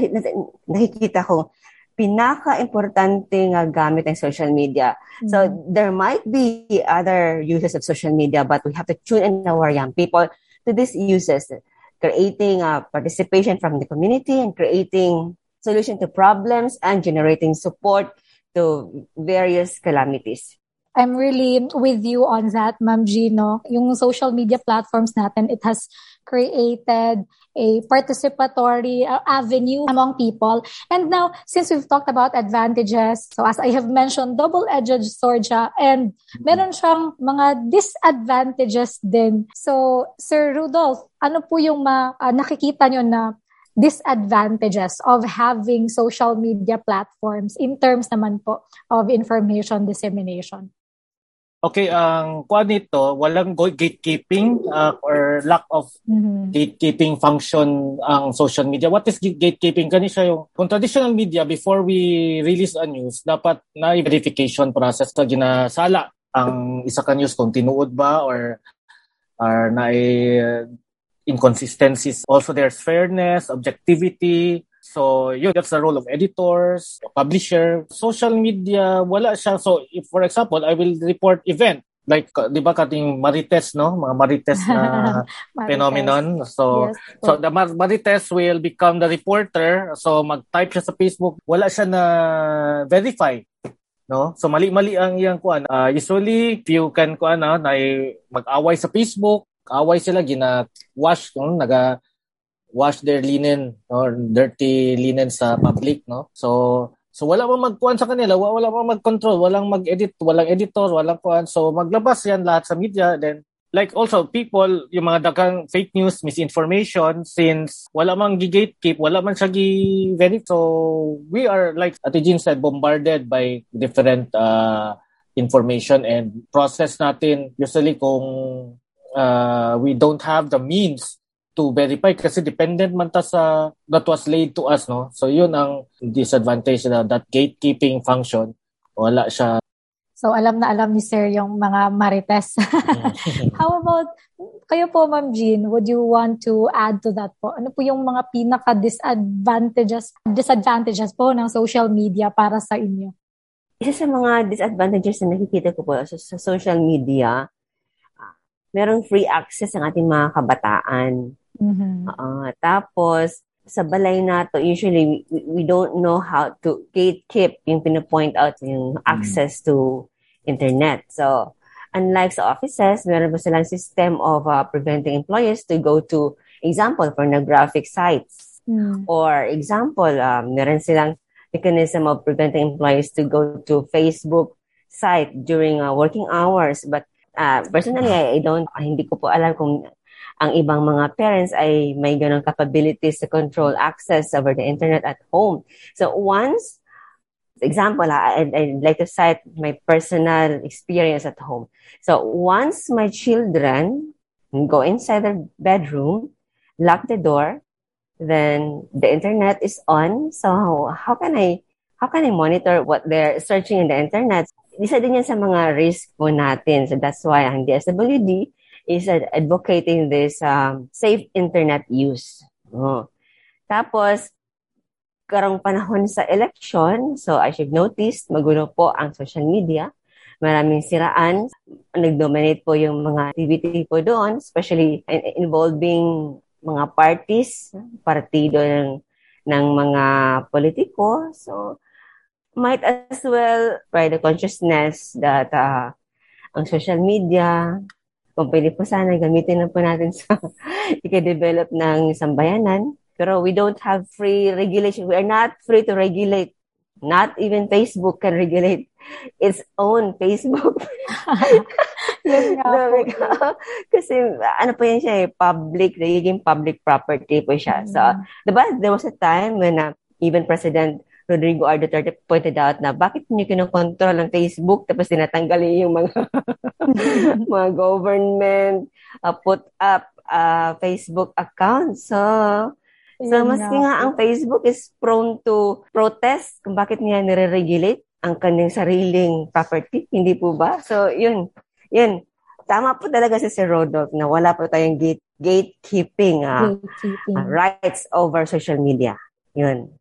nakikita 0.64 1.20
ko 1.28 1.52
pinaka-importante 1.94 3.54
nga 3.54 3.62
gamit 3.70 4.02
ng 4.10 4.18
social 4.18 4.50
media. 4.50 4.98
Mm-hmm. 5.22 5.30
So, 5.30 5.36
there 5.70 5.94
might 5.94 6.26
be 6.26 6.66
other 6.82 7.38
uses 7.38 7.78
of 7.78 7.86
social 7.86 8.10
media, 8.10 8.42
but 8.42 8.66
we 8.66 8.74
have 8.74 8.90
to 8.90 8.98
tune 9.06 9.22
in 9.22 9.46
our 9.46 9.70
young 9.70 9.94
people 9.94 10.26
to 10.66 10.70
these 10.74 10.96
uses, 10.98 11.52
creating 12.02 12.66
a 12.66 12.82
participation 12.82 13.62
from 13.62 13.78
the 13.78 13.86
community 13.86 14.40
and 14.40 14.56
creating 14.56 15.38
solution 15.62 16.02
to 16.02 16.08
problems 16.10 16.76
and 16.82 17.04
generating 17.06 17.54
support 17.54 18.10
to 18.58 19.06
various 19.14 19.78
calamities. 19.78 20.58
I'm 20.94 21.18
really 21.18 21.66
with 21.74 22.06
you 22.06 22.22
on 22.26 22.54
that, 22.54 22.78
Ma'am 22.80 23.04
Gino. 23.04 23.60
Yung 23.66 23.94
social 23.98 24.30
media 24.30 24.62
platforms 24.62 25.12
natin, 25.18 25.50
it 25.50 25.58
has 25.66 25.90
created 26.24 27.26
a 27.54 27.68
participatory 27.90 29.02
uh, 29.02 29.18
avenue 29.26 29.86
among 29.90 30.14
people. 30.14 30.62
And 30.90 31.10
now, 31.10 31.34
since 31.46 31.70
we've 31.70 31.88
talked 31.88 32.08
about 32.08 32.34
advantages, 32.34 33.26
so 33.34 33.46
as 33.46 33.58
I 33.58 33.74
have 33.74 33.90
mentioned, 33.90 34.38
double-edged 34.38 35.04
sword 35.04 35.42
siya, 35.42 35.70
and 35.78 36.14
meron 36.38 36.70
siyang 36.70 37.18
mga 37.18 37.70
disadvantages 37.70 38.98
din. 39.02 39.46
So, 39.54 40.06
Sir 40.18 40.54
Rudolph, 40.54 41.10
ano 41.22 41.42
po 41.42 41.58
yung 41.58 41.82
ma, 41.82 42.14
uh, 42.18 42.30
nakikita 42.30 42.86
nyo 42.86 43.02
na 43.02 43.22
disadvantages 43.74 45.02
of 45.02 45.26
having 45.26 45.90
social 45.90 46.38
media 46.38 46.78
platforms 46.78 47.58
in 47.58 47.74
terms 47.82 48.06
naman 48.14 48.38
po 48.38 48.62
of 48.90 49.10
information 49.10 49.86
dissemination? 49.86 50.70
Okay, 51.64 51.88
ang 51.88 52.44
kuan 52.44 52.68
nito, 52.68 53.16
walang 53.16 53.56
gatekeeping 53.56 54.68
uh, 54.68 55.00
or 55.00 55.40
lack 55.48 55.64
of 55.72 55.88
mm-hmm. 56.04 56.52
gatekeeping 56.52 57.16
function 57.16 57.96
ang 58.04 58.36
social 58.36 58.68
media. 58.68 58.92
What 58.92 59.08
is 59.08 59.16
gatekeeping? 59.16 59.88
Kani 59.88 60.12
siya 60.12 60.28
yung 60.28 60.52
kung 60.52 60.68
traditional 60.68 61.16
media 61.16 61.48
before 61.48 61.80
we 61.80 62.44
release 62.44 62.76
a 62.76 62.84
news, 62.84 63.24
dapat 63.24 63.64
na 63.80 63.96
verification 63.96 64.76
process 64.76 65.16
sa 65.16 65.24
ginasala 65.24 66.12
ang 66.36 66.84
isa 66.84 67.00
ka 67.00 67.16
news 67.16 67.32
kung 67.32 67.48
tinuod 67.48 67.96
ba 67.96 68.28
or 68.28 68.60
or 69.40 69.72
na 69.72 69.88
uh, 69.88 70.68
inconsistencies. 71.24 72.28
Also 72.28 72.52
there's 72.52 72.76
fairness, 72.76 73.48
objectivity, 73.48 74.68
So, 74.84 75.32
yun, 75.32 75.56
that's 75.56 75.72
the 75.72 75.80
role 75.80 75.96
of 75.96 76.04
editors, 76.12 77.00
publisher. 77.16 77.88
Social 77.88 78.36
media, 78.36 79.00
wala 79.00 79.32
siya. 79.32 79.56
So, 79.56 79.80
if, 79.88 80.04
for 80.12 80.20
example, 80.20 80.60
I 80.60 80.76
will 80.76 80.92
report 81.00 81.40
event, 81.48 81.88
like, 82.04 82.28
di 82.52 82.60
ba 82.60 82.76
kating 82.76 83.16
marites, 83.16 83.72
no? 83.72 83.96
Mga 83.96 84.14
marites 84.20 84.60
na 84.68 84.78
phenomenon. 85.68 86.44
So, 86.44 86.92
yes. 86.92 87.00
so 87.24 87.40
the 87.40 87.48
marites 87.48 88.28
will 88.28 88.60
become 88.60 89.00
the 89.00 89.08
reporter. 89.08 89.96
So, 89.96 90.20
mag-type 90.20 90.76
siya 90.76 90.84
sa 90.84 90.92
Facebook. 90.92 91.40
Wala 91.48 91.72
siya 91.72 91.88
na 91.88 92.02
verify. 92.84 93.40
No? 94.04 94.36
So, 94.36 94.52
mali-mali 94.52 95.00
ang 95.00 95.16
iyang 95.16 95.40
kuan. 95.40 95.64
Uh, 95.64 95.88
usually, 95.88 96.60
if 96.60 96.68
you 96.68 96.92
can 96.92 97.16
kuan 97.16 97.40
na, 97.40 97.56
na 97.56 97.72
mag-away 98.28 98.76
sa 98.76 98.92
Facebook, 98.92 99.48
away 99.64 99.96
sila, 99.96 100.20
gina-wash, 100.20 101.32
no? 101.40 101.56
naga 101.56 102.04
wash 102.74 102.98
their 103.06 103.22
linen 103.22 103.78
or 103.86 104.18
dirty 104.18 104.98
linen 104.98 105.30
sa 105.30 105.54
public, 105.54 106.02
no? 106.10 106.26
So, 106.34 106.90
so 107.14 107.30
wala 107.30 107.46
mang 107.46 107.62
magkuan 107.62 107.94
sa 107.94 108.10
kanila, 108.10 108.34
wala 108.34 108.66
mang 108.74 108.98
mag-control, 108.98 109.38
walang 109.38 109.70
mag-edit, 109.70 110.18
walang 110.18 110.50
editor, 110.50 110.90
walang 110.90 111.22
kuan. 111.22 111.46
So, 111.46 111.70
maglabas 111.70 112.26
yan 112.26 112.42
lahat 112.42 112.66
sa 112.66 112.74
media. 112.74 113.14
Then, 113.14 113.46
like 113.70 113.94
also 113.94 114.26
people, 114.26 114.90
yung 114.90 115.06
mga 115.06 115.30
dagang 115.30 115.70
fake 115.70 115.94
news, 115.94 116.26
misinformation, 116.26 117.22
since 117.22 117.86
wala 117.94 118.18
mang 118.18 118.42
gi-gatekeep, 118.42 118.98
wala 118.98 119.22
man 119.22 119.38
siya 119.38 119.54
gi-verify. 119.54 120.50
So, 120.50 121.22
we 121.30 121.46
are, 121.46 121.78
like 121.78 121.94
Ate 122.02 122.18
Jean 122.26 122.42
said, 122.42 122.58
bombarded 122.58 123.30
by 123.30 123.62
different 123.70 124.34
uh, 124.34 124.98
information 125.38 126.02
and 126.06 126.46
process 126.50 126.98
natin 126.98 127.54
usually 127.58 127.94
kung 127.98 128.26
uh, 129.14 129.74
we 129.78 129.94
don't 129.94 130.22
have 130.22 130.50
the 130.50 130.58
means 130.58 131.18
to 131.54 131.70
verify 131.70 132.10
kasi 132.12 132.42
dependent 132.42 132.90
man 132.92 133.08
ta 133.08 133.22
sa 133.22 133.70
that 133.86 134.04
was 134.04 134.26
laid 134.26 134.52
to 134.52 134.66
us 134.66 134.90
no 134.90 135.08
so 135.14 135.30
yun 135.30 135.54
ang 135.54 135.86
disadvantage 136.02 136.84
na 136.90 137.06
that 137.06 137.22
gatekeeping 137.30 138.02
function 138.02 138.52
wala 138.98 139.30
siya 139.30 139.62
So 140.14 140.30
alam 140.32 140.62
na 140.62 140.70
alam 140.70 140.94
ni 140.96 141.02
Sir 141.02 141.28
yung 141.34 141.60
mga 141.60 141.90
marites. 141.92 142.56
How 143.60 143.82
about 143.82 144.14
kayo 144.70 144.88
po 144.88 145.04
Ma'am 145.04 145.34
Jean, 145.36 145.68
would 145.68 145.84
you 145.84 146.00
want 146.00 146.40
to 146.46 146.70
add 146.72 147.02
to 147.04 147.12
that 147.12 147.36
po? 147.42 147.52
Ano 147.52 147.68
po 147.68 147.84
yung 147.84 148.00
mga 148.06 148.32
pinaka 148.32 148.72
disadvantages 148.72 150.16
disadvantages 150.24 151.12
po 151.12 151.36
ng 151.36 151.50
social 151.52 151.92
media 151.92 152.32
para 152.32 152.56
sa 152.56 152.80
inyo? 152.80 153.12
Isa 153.82 153.92
sa 153.92 154.06
mga 154.08 154.48
disadvantages 154.48 155.20
na 155.20 155.36
nakikita 155.36 155.76
ko 155.76 155.84
po 155.84 155.98
sa, 156.06 156.16
sa 156.16 156.40
social 156.40 156.80
media, 156.80 157.44
uh, 158.16 158.34
merong 158.72 159.04
free 159.04 159.28
access 159.28 159.76
ang 159.76 159.84
ating 159.84 160.08
mga 160.08 160.30
kabataan 160.30 161.36
Mm-hmm. 161.60 162.10
Uh, 162.10 162.50
tapos, 162.58 163.42
sa 163.64 163.80
balay 163.82 164.20
na 164.20 164.44
to, 164.50 164.60
usually, 164.60 165.24
we, 165.30 165.40
we 165.46 165.62
don't 165.64 166.02
know 166.02 166.20
how 166.20 166.52
to 166.60 166.84
gatekeep 166.92 167.62
yung 167.64 167.80
pinapoint 167.80 168.36
out 168.36 168.58
yung 168.60 168.98
mm-hmm. 168.98 169.08
access 169.08 169.60
to 169.64 170.06
internet. 170.44 171.04
So, 171.08 171.56
unlike 171.94 172.34
sa 172.34 172.52
offices, 172.52 173.06
meron 173.06 173.30
ba 173.30 173.38
silang 173.38 173.64
system 173.64 174.18
of 174.20 174.44
uh, 174.50 174.66
preventing 174.66 175.14
employees 175.14 175.64
to 175.70 175.78
go 175.78 176.02
to, 176.10 176.36
example, 176.60 177.08
pornographic 177.14 177.86
sites. 177.86 178.60
Mm. 178.68 179.04
Or 179.06 179.44
example, 179.44 180.10
um, 180.20 180.58
meron 180.58 180.80
silang 180.80 181.16
mechanism 181.54 182.10
of 182.10 182.24
preventing 182.26 182.74
employees 182.74 183.14
to 183.14 183.22
go 183.24 183.62
to 183.62 183.86
Facebook 183.94 184.58
site 184.90 185.30
during 185.46 185.80
uh, 185.80 185.94
working 185.94 186.26
hours. 186.26 186.82
But 186.82 187.06
uh, 187.38 187.62
personally, 187.70 188.10
I, 188.10 188.36
I 188.36 188.38
don't, 188.42 188.66
hindi 188.74 189.06
ko 189.06 189.16
po 189.16 189.30
alam 189.30 189.54
kung 189.54 189.86
ang 190.40 190.52
ibang 190.58 190.82
mga 190.82 191.14
parents 191.14 191.52
ay 191.54 191.94
may 191.94 192.18
ganong 192.18 192.44
capabilities 192.44 193.22
to 193.22 193.30
control 193.30 193.74
access 193.78 194.34
over 194.34 194.54
the 194.54 194.66
internet 194.66 195.04
at 195.06 195.22
home. 195.30 195.62
So 195.94 196.10
once, 196.14 196.80
example, 197.60 198.10
I'd, 198.10 198.54
I'd 198.54 198.82
like 198.82 198.98
to 198.98 199.06
cite 199.06 199.40
my 199.54 199.78
personal 199.86 200.60
experience 200.64 201.24
at 201.24 201.38
home. 201.38 201.68
So 202.02 202.22
once 202.24 202.90
my 202.90 203.08
children 203.08 204.14
go 204.50 204.82
inside 204.82 205.24
their 205.24 205.44
bedroom, 205.58 206.30
lock 206.78 207.06
the 207.08 207.16
door, 207.16 207.62
then 208.18 208.86
the 208.92 209.12
internet 209.12 209.62
is 209.62 209.80
on. 209.86 210.32
So 210.32 210.50
how, 210.50 210.96
how 210.98 211.14
can 211.14 211.36
I 211.36 211.62
how 211.98 212.08
can 212.08 212.26
I 212.26 212.30
monitor 212.30 212.82
what 212.82 213.08
they're 213.08 213.40
searching 213.40 213.78
in 213.78 213.88
the 213.88 213.96
internet? 213.96 214.44
Isa 214.76 215.00
din 215.00 215.14
yan 215.14 215.24
sa 215.24 215.38
mga 215.38 215.72
risk 215.72 216.12
po 216.18 216.28
natin. 216.28 216.90
So 216.90 216.98
that's 216.98 217.22
why 217.24 217.46
ang 217.46 217.64
DSWD 217.64 218.50
is 218.84 219.08
advocating 219.08 220.08
this 220.08 220.40
um, 220.44 220.88
safe 220.92 221.26
internet 221.32 221.84
use. 221.88 222.44
Oh. 222.72 223.08
Tapos, 223.64 224.28
karong 225.24 225.60
panahon 225.60 226.04
sa 226.04 226.28
election, 226.28 227.16
so 227.16 227.40
as 227.40 227.56
you've 227.56 227.72
noticed, 227.72 228.28
magulo 228.28 228.68
po 228.68 228.92
ang 228.92 229.16
social 229.16 229.44
media. 229.44 229.88
Maraming 230.42 230.84
siraan. 230.84 231.48
Nag-dominate 231.96 232.66
po 232.66 232.76
yung 232.76 233.00
mga 233.00 233.32
activity 233.32 233.88
po 233.88 234.04
doon, 234.04 234.42
especially 234.42 235.00
involving 235.40 236.36
mga 236.60 236.84
parties, 236.92 237.72
partido 238.04 238.60
ng, 238.60 239.00
ng 239.48 239.64
mga 239.72 240.04
politiko. 240.52 241.32
So, 241.32 241.80
might 242.54 242.82
as 242.82 243.20
well 243.24 243.78
try 243.90 244.08
the 244.08 244.18
consciousness 244.18 245.16
that 245.18 245.50
uh, 245.54 245.96
ang 246.54 246.66
social 246.66 246.98
media, 247.02 247.80
kung 248.34 248.50
pwede 248.50 248.74
po 248.74 248.82
sana, 248.82 249.14
gamitin 249.16 249.62
na 249.62 249.70
po 249.70 249.78
natin 249.78 250.10
sa 250.10 250.34
ika-develop 251.06 251.70
ng 251.70 252.12
sambayanan. 252.14 252.98
Pero 253.14 253.38
we 253.38 253.54
don't 253.54 253.78
have 253.86 254.10
free 254.10 254.50
regulation. 254.50 255.06
We 255.06 255.14
are 255.14 255.26
not 255.26 255.54
free 255.62 255.86
to 255.86 255.94
regulate. 255.94 256.58
Not 256.98 257.38
even 257.38 257.70
Facebook 257.70 258.18
can 258.18 258.34
regulate 258.34 258.90
its 259.38 259.62
own 259.78 260.18
Facebook. 260.18 260.82
Yun 262.26 262.58
nga 262.58 262.64
po. 262.64 262.98
Kasi 263.92 264.14
ano 264.58 264.72
po 264.74 264.82
yan 264.82 265.00
siya 265.04 265.14
eh, 265.22 265.28
public, 265.30 265.94
nagiging 266.00 266.40
public 266.40 266.80
property 266.82 267.44
po 267.44 267.54
siya. 267.54 267.84
So, 267.86 268.00
Mm. 268.00 268.24
diba, 268.48 268.64
there 268.80 268.94
was 268.94 269.04
a 269.04 269.14
time 269.14 269.60
when 269.60 269.76
uh, 269.78 269.92
even 270.18 270.48
President 270.48 271.04
Rodrigo 271.24 271.64
R. 271.64 271.80
Duterte 271.80 272.20
pointed 272.28 272.56
out 272.60 272.78
na 272.84 272.92
bakit 272.92 273.24
niyo 273.32 273.48
kinokontrol 273.48 274.16
ang 274.20 274.28
Facebook 274.28 274.84
tapos 274.84 275.08
tinatanggal 275.08 275.60
yung 275.64 275.96
mga 275.96 276.12
mga 277.52 277.68
government 277.72 278.92
uh, 279.24 279.32
put 279.32 279.64
up 279.80 280.04
uh, 280.28 280.76
Facebook 280.80 281.32
accounts. 281.36 282.12
So, 282.12 282.20
so 283.20 283.34
maski 283.44 283.76
nga 283.80 284.04
ang 284.04 284.16
Facebook 284.20 284.68
is 284.68 284.92
prone 285.00 285.40
to 285.48 285.84
protest 285.96 286.60
kung 286.60 286.76
bakit 286.76 287.00
niya 287.00 287.24
nire-regulate 287.24 288.04
ang 288.24 288.40
kanyang 288.40 288.72
sariling 288.72 289.52
property. 289.52 290.08
Hindi 290.08 290.36
po 290.36 290.56
ba? 290.56 290.80
So, 290.80 291.12
yun. 291.12 291.52
Yun. 291.92 292.24
Tama 292.64 292.96
po 292.96 293.12
talaga 293.12 293.36
si 293.36 293.52
Sir 293.52 293.68
Rodolph 293.68 294.16
na 294.16 294.24
wala 294.24 294.56
po 294.56 294.64
tayong 294.64 294.96
gate, 294.96 295.20
gatekeeping 295.36 296.48
ah, 296.48 296.72
Gatekeeping. 296.72 297.36
ah, 297.36 297.44
rights 297.44 298.08
over 298.16 298.48
social 298.48 298.80
media. 298.80 299.20
Yun. 299.52 299.92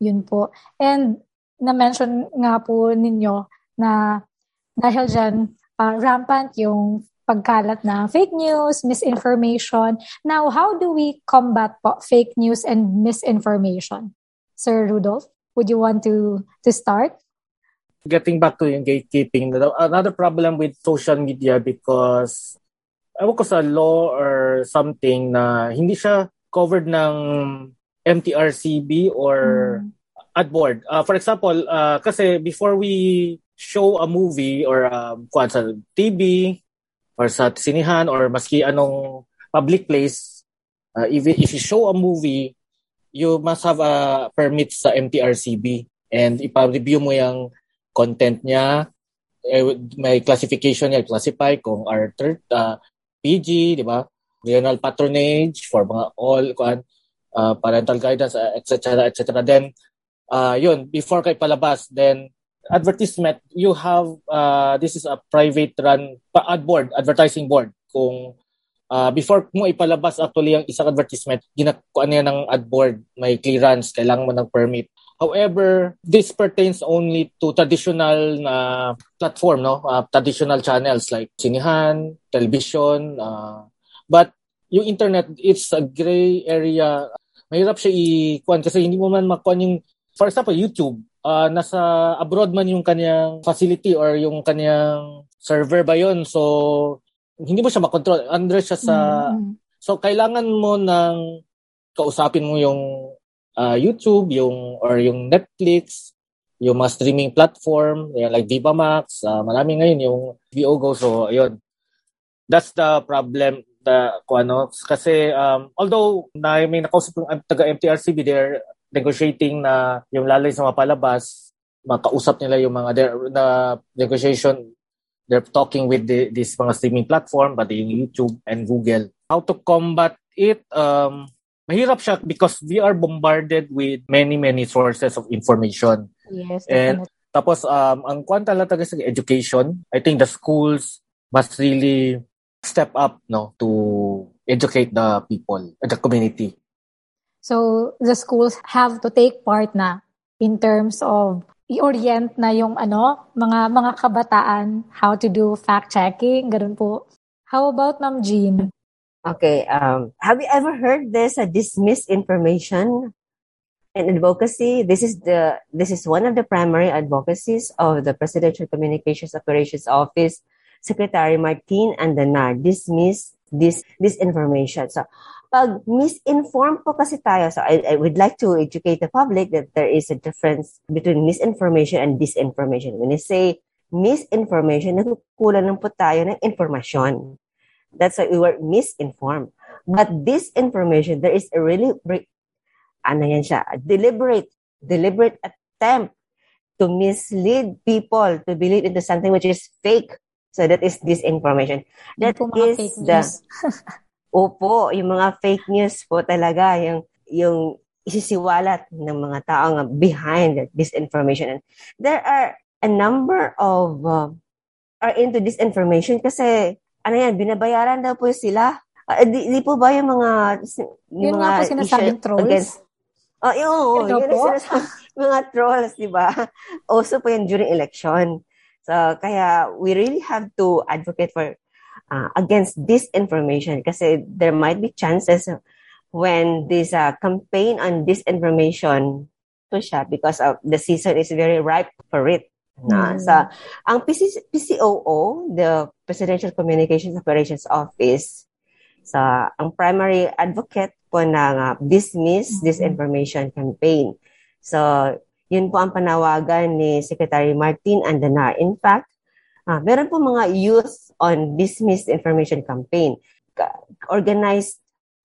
Yun 0.00 0.26
po. 0.26 0.50
And 0.80 1.22
na-mention 1.60 2.30
nga 2.34 2.58
po 2.62 2.90
ninyo 2.90 3.46
na 3.78 4.22
dahil 4.74 5.06
dyan, 5.06 5.34
ah, 5.78 5.94
rampant 5.98 6.54
yung 6.58 7.06
pagkalat 7.24 7.86
ng 7.86 8.04
fake 8.10 8.34
news, 8.36 8.84
misinformation. 8.84 9.96
Now, 10.26 10.50
how 10.52 10.76
do 10.76 10.92
we 10.92 11.24
combat 11.24 11.80
po 11.80 11.96
fake 12.04 12.36
news 12.36 12.66
and 12.66 13.00
misinformation? 13.00 14.12
Sir 14.58 14.84
Rudolph, 14.86 15.26
would 15.56 15.72
you 15.72 15.80
want 15.80 16.04
to 16.04 16.44
to 16.62 16.70
start? 16.70 17.16
getting 18.04 18.36
back 18.36 18.60
to 18.60 18.68
yung 18.68 18.84
gatekeeping, 18.84 19.56
another 19.80 20.12
problem 20.12 20.60
with 20.60 20.76
social 20.84 21.16
media 21.16 21.56
because 21.56 22.60
ewan 23.16 23.36
ko 23.36 23.44
sa 23.44 23.64
law 23.64 24.12
or 24.12 24.60
something 24.68 25.32
na 25.32 25.72
hindi 25.72 25.96
siya 25.96 26.28
covered 26.52 26.84
ng 26.84 27.14
MTRCB 28.04 29.08
or 29.10 29.38
Mm. 29.80 29.90
ad 30.36 30.50
board. 30.50 30.82
Uh, 30.90 31.02
for 31.06 31.14
example, 31.14 31.54
uh, 31.70 31.98
kasi 32.02 32.38
before 32.38 32.74
we 32.76 33.38
show 33.54 34.02
a 34.02 34.06
movie 34.06 34.66
or 34.66 34.90
um, 34.90 35.30
kuwan 35.30 35.46
sa 35.46 35.62
TV 35.94 36.58
or 37.14 37.30
sa 37.30 37.54
sinihan 37.54 38.10
or 38.10 38.26
maski 38.26 38.66
anong 38.66 39.24
public 39.54 39.86
place, 39.86 40.42
uh, 40.98 41.06
if, 41.06 41.22
if 41.26 41.54
you 41.54 41.62
show 41.62 41.86
a 41.86 41.94
movie, 41.94 42.58
you 43.14 43.38
must 43.38 43.62
have 43.62 43.78
a 43.78 44.26
permit 44.34 44.74
sa 44.74 44.90
MTRCB 44.90 45.86
and 46.10 46.42
ipa-review 46.42 46.98
mo 46.98 47.14
yung 47.14 47.54
content 47.94 48.42
niya, 48.42 48.90
eh, 49.46 49.62
may 49.94 50.18
classification 50.18 50.90
niya, 50.90 51.06
classify 51.06 51.54
kung 51.62 51.86
R3, 51.86 52.42
uh, 52.50 52.74
PG, 53.22 53.78
di 53.78 53.84
ba? 53.86 54.02
Regional 54.42 54.82
patronage 54.82 55.70
for 55.70 55.86
mga 55.86 56.04
all, 56.18 56.46
kuan, 56.58 56.82
uh, 57.34 57.54
parental 57.58 57.98
guidance, 57.98 58.34
uh, 58.34 58.54
etc. 58.56 59.10
etc. 59.10 59.42
Then, 59.42 59.74
uh, 60.30 60.56
yun, 60.58 60.86
before 60.86 61.22
kay 61.22 61.34
palabas, 61.34 61.90
then, 61.90 62.30
advertisement, 62.70 63.42
you 63.52 63.74
have, 63.74 64.08
uh, 64.30 64.78
this 64.78 64.96
is 64.96 65.04
a 65.04 65.20
private 65.30 65.74
run, 65.82 66.16
ad 66.32 66.64
board, 66.64 66.90
advertising 66.96 67.48
board. 67.48 67.72
Kung, 67.92 68.34
uh, 68.90 69.10
before 69.10 69.48
mo 69.52 69.68
ipalabas 69.68 70.22
actually 70.22 70.56
ang 70.56 70.64
isang 70.64 70.88
advertisement, 70.88 71.44
ginakuan 71.52 72.08
niya 72.08 72.24
ng 72.24 72.48
ad 72.48 72.64
board, 72.70 73.04
may 73.18 73.36
clearance, 73.36 73.92
kailangan 73.92 74.24
mo 74.24 74.32
ng 74.32 74.48
permit. 74.48 74.88
However, 75.20 75.94
this 76.02 76.34
pertains 76.34 76.82
only 76.82 77.30
to 77.38 77.54
traditional 77.54 78.42
na 78.42 78.56
platform, 79.20 79.62
no? 79.62 79.78
Uh, 79.86 80.02
traditional 80.10 80.58
channels 80.58 81.14
like 81.14 81.30
sinihan, 81.38 82.18
television, 82.34 83.20
uh, 83.22 83.62
but 84.10 84.34
yung 84.74 84.90
internet, 84.90 85.30
it's 85.38 85.70
a 85.70 85.80
gray 85.80 86.42
area. 86.50 87.06
Mahirap 87.54 87.78
siya 87.78 87.94
i-kuan 87.94 88.66
kasi 88.66 88.82
hindi 88.82 88.98
mo 88.98 89.06
man 89.06 89.30
makuan 89.30 89.62
yung, 89.62 89.74
for 90.18 90.26
example, 90.26 90.50
YouTube. 90.50 90.98
Uh, 91.22 91.46
nasa 91.54 91.78
abroad 92.18 92.50
man 92.50 92.66
yung 92.66 92.82
kanyang 92.82 93.46
facility 93.46 93.94
or 93.94 94.18
yung 94.18 94.42
kanyang 94.42 95.22
server 95.38 95.86
ba 95.86 95.94
yun. 95.94 96.26
So, 96.26 96.98
hindi 97.38 97.62
mo 97.62 97.70
siya 97.70 97.86
makontrol. 97.86 98.26
Under 98.26 98.58
siya 98.58 98.74
sa... 98.74 98.96
Mm. 99.30 99.54
So, 99.78 100.02
kailangan 100.02 100.42
mo 100.50 100.74
ng 100.74 101.46
kausapin 101.94 102.42
mo 102.42 102.58
yung 102.58 103.14
uh, 103.54 103.76
YouTube, 103.78 104.34
yung 104.34 104.82
or 104.82 104.98
yung 104.98 105.30
Netflix, 105.30 106.10
yung 106.58 106.82
mga 106.82 106.90
streaming 106.90 107.30
platform, 107.30 108.10
yan, 108.18 108.34
like 108.34 108.50
Viva 108.50 108.74
Max, 108.74 109.22
uh, 109.22 109.46
marami 109.46 109.78
ngayon 109.78 110.00
yung 110.02 110.20
VO 110.50 110.74
Go. 110.82 110.90
So, 110.98 111.30
ayun. 111.30 111.62
That's 112.50 112.74
the 112.74 113.00
problem 113.06 113.62
the 113.84 114.24
kung 114.24 114.48
ano. 114.48 114.72
Kasi 114.72 115.30
um, 115.30 115.70
although 115.76 116.32
na 116.34 116.64
may 116.64 116.80
nakausap 116.80 117.20
yung 117.20 117.28
taga 117.44 117.68
MTRCB 117.68 118.18
they're 118.24 118.64
negotiating 118.90 119.60
na 119.60 120.02
yung 120.14 120.24
lalay 120.24 120.50
sa 120.54 120.64
mga 120.64 120.78
palabas 120.78 121.52
makausap 121.84 122.40
nila 122.40 122.56
yung 122.56 122.72
mga 122.72 122.90
their, 122.96 123.12
na 123.28 123.44
negotiation 123.92 124.72
they're 125.28 125.44
talking 125.44 125.88
with 125.88 126.08
the, 126.08 126.28
this 126.32 126.56
mga 126.56 126.72
streaming 126.74 127.04
platform 127.04 127.56
but 127.56 127.68
yung 127.70 127.92
YouTube 127.92 128.34
and 128.48 128.64
Google. 128.64 129.12
How 129.28 129.44
to 129.44 129.54
combat 129.60 130.16
it 130.34 130.64
um 130.72 131.28
mahirap 131.68 132.00
siya 132.00 132.20
because 132.20 132.60
we 132.64 132.80
are 132.80 132.92
bombarded 132.92 133.68
with 133.72 134.04
many 134.08 134.36
many 134.36 134.64
sources 134.64 135.16
of 135.16 135.28
information. 135.28 136.08
Yes, 136.32 136.64
And- 136.68 137.04
tapos 137.34 137.66
um 137.66 138.06
ang 138.06 138.22
kwan 138.22 138.46
talaga 138.46 138.86
sa 138.86 138.94
education 139.02 139.82
I 139.90 139.98
think 139.98 140.22
the 140.22 140.28
schools 140.30 141.02
must 141.34 141.58
really 141.58 142.22
step 142.64 142.90
up 142.96 143.20
no 143.28 143.54
to 143.60 144.26
educate 144.48 144.92
the 144.92 145.20
people 145.28 145.72
the 145.84 145.96
community 145.96 146.56
So, 147.44 147.92
the 148.00 148.16
schools 148.16 148.56
have 148.72 149.04
to 149.04 149.12
take 149.12 149.44
part 149.44 149.76
na 149.76 150.00
in 150.40 150.56
terms 150.56 151.04
of 151.04 151.44
i-orient 151.68 152.40
na 152.40 152.56
yung 152.56 152.72
ano, 152.80 153.20
mga 153.36 153.68
mga 153.68 153.90
kabataan 154.00 154.88
how 154.88 155.12
to 155.12 155.28
do 155.28 155.52
fact 155.52 155.92
checking, 155.92 156.48
ganun 156.48 156.72
po. 156.72 157.04
How 157.52 157.68
about 157.68 158.00
Ma'am 158.00 158.24
Jean? 158.24 158.72
Okay. 159.28 159.68
Um, 159.68 160.16
have 160.24 160.40
you 160.40 160.48
ever 160.48 160.72
heard 160.72 161.12
this 161.12 161.36
uh, 161.36 161.44
dismiss 161.44 162.08
information 162.08 163.12
and 163.92 164.08
advocacy? 164.08 164.80
This 164.80 165.04
is 165.04 165.20
the 165.20 165.60
this 165.68 165.92
is 165.92 166.08
one 166.08 166.24
of 166.24 166.40
the 166.40 166.48
primary 166.48 166.88
advocacies 166.88 167.68
of 167.76 168.08
the 168.08 168.16
Presidential 168.16 168.64
Communications 168.72 169.36
Operations 169.36 169.84
Office 169.84 170.40
Secretary 170.84 171.40
Martin 171.40 171.96
Andanar. 171.96 172.60
Dismiss 172.60 173.32
this 173.48 173.80
disinformation. 173.96 174.92
So, 174.92 175.08
pag 175.48 175.80
misinformed 175.88 176.84
po 176.84 176.92
kasi 176.92 177.22
tayo, 177.24 177.48
so 177.48 177.64
I, 177.64 177.80
I 177.86 177.96
would 177.96 178.20
like 178.20 178.36
to 178.44 178.58
educate 178.58 179.00
the 179.00 179.08
public 179.08 179.54
that 179.54 179.72
there 179.72 179.88
is 179.88 180.10
a 180.10 180.18
difference 180.18 180.82
between 180.90 181.24
misinformation 181.24 182.02
and 182.02 182.20
disinformation. 182.20 182.98
When 182.98 183.14
you 183.14 183.22
say 183.22 183.64
misinformation, 183.94 184.98
nagkukulan 184.98 185.64
lang 185.70 185.78
po 185.78 185.88
tayo 185.94 186.26
ng 186.26 186.42
informasyon. 186.42 187.38
That's 187.94 188.18
why 188.18 188.26
we 188.26 188.42
were 188.42 188.58
misinformed. 188.58 189.54
But 189.86 190.26
disinformation, 190.26 191.22
there 191.22 191.32
is 191.32 191.46
a 191.54 191.62
really, 191.62 191.94
re- 192.02 192.26
ano 193.06 193.22
yan 193.22 193.46
siya, 193.46 193.62
a 193.70 193.78
deliberate, 193.78 194.50
deliberate 194.82 195.38
attempt 195.38 196.18
to 196.82 196.90
mislead 196.90 197.78
people 197.86 198.42
to 198.42 198.52
believe 198.58 198.82
into 198.82 198.98
something 198.98 199.30
which 199.30 199.46
is 199.46 199.70
fake. 199.86 200.10
So 200.54 200.64
that 200.64 200.80
is 200.80 201.02
disinformation. 201.02 201.82
That 202.16 202.38
po 202.38 202.46
mga 202.46 202.78
is 202.78 202.94
the, 202.96 203.18
opo, 204.30 204.94
yung 204.94 205.10
mga 205.10 205.42
fake 205.42 205.66
news 205.66 206.06
po 206.06 206.22
talaga, 206.22 206.78
yung, 206.78 207.02
yung 207.26 207.58
isisiwalat 208.04 208.86
ng 208.88 209.18
mga 209.18 209.38
tao 209.42 209.74
nga 209.74 209.84
behind 209.84 210.50
that 210.54 210.70
disinformation. 210.70 211.58
And 211.58 211.60
there 211.98 212.22
are 212.22 212.54
a 212.78 212.86
number 212.86 213.56
of 213.56 213.98
uh, 214.04 214.30
are 215.00 215.14
into 215.16 215.40
disinformation 215.40 216.20
kasi 216.20 216.78
ano 217.02 217.14
yan, 217.14 217.34
binabayaran 217.34 218.00
daw 218.00 218.14
po 218.14 218.30
sila. 218.30 218.78
Ah, 219.04 219.20
di, 219.20 219.50
di 219.50 219.60
po 219.60 219.74
ba 219.74 219.90
yung 219.90 220.08
mga 220.08 220.30
Yun 221.10 221.20
yung 221.28 221.36
nga 221.36 221.50
po 221.50 221.60
mga 221.60 221.68
sinasabing 221.68 222.18
trolls. 222.22 222.40
against- 222.40 222.80
Oh, 223.44 223.52
yun, 223.52 223.68
Yun 223.68 224.08
daw 224.08 224.16
yun 224.16 224.24
ang 224.24 224.32
po? 224.32 224.44
sinasabi- 224.48 224.92
mga 225.20 225.38
trolls, 225.52 225.92
di 226.00 226.08
ba? 226.08 226.28
Also 226.92 227.20
po 227.20 227.28
yan 227.28 227.44
during 227.44 227.68
election. 227.68 228.40
So, 228.84 229.16
kaya 229.16 229.72
we 229.72 229.96
really 229.96 230.20
have 230.28 230.52
to 230.60 230.84
advocate 230.84 231.32
for 231.32 231.56
uh, 232.12 232.28
against 232.36 232.76
disinformation 232.76 233.80
kasi 233.80 234.20
there 234.28 234.52
might 234.52 234.80
be 234.80 234.92
chances 234.92 235.48
when 236.12 236.68
this 236.68 236.92
uh, 236.92 237.16
campaign 237.18 237.80
on 237.80 238.04
disinformation 238.04 239.26
to 239.72 239.80
siya 239.80 240.04
because 240.04 240.38
of 240.38 240.60
the 240.62 240.76
season 240.76 241.16
is 241.16 241.32
very 241.32 241.58
ripe 241.64 241.90
for 242.12 242.28
it. 242.28 242.52
Na, 242.74 243.14
mm. 243.14 243.22
sa 243.22 243.48
ang 243.86 244.02
PC, 244.02 244.50
PCOO, 244.50 245.54
the 245.54 245.88
Presidential 246.04 246.50
Communications 246.50 247.14
Operations 247.14 247.64
Office, 247.70 248.50
sa 249.06 249.48
ang 249.56 249.70
primary 249.72 250.26
advocate 250.34 250.92
po 251.06 251.22
ng 251.22 251.54
uh, 251.56 251.78
Dismiss 251.78 252.50
mm-hmm. 252.50 252.66
Disinformation 252.66 253.54
Campaign. 253.54 254.18
So, 254.58 254.80
yun 255.54 255.70
po 255.70 255.78
ang 255.78 255.94
panawagan 255.94 256.74
ni 256.74 256.98
Secretary 257.06 257.54
Martin 257.54 258.02
Andanar. 258.02 258.58
In 258.58 258.74
fact, 258.74 259.06
uh, 259.70 259.78
meron 259.78 260.10
po 260.10 260.18
mga 260.18 260.50
youth 260.50 261.14
on 261.22 261.54
Dismiss 261.54 262.10
Information 262.10 262.66
Campaign 262.66 263.14
organized 264.10 264.82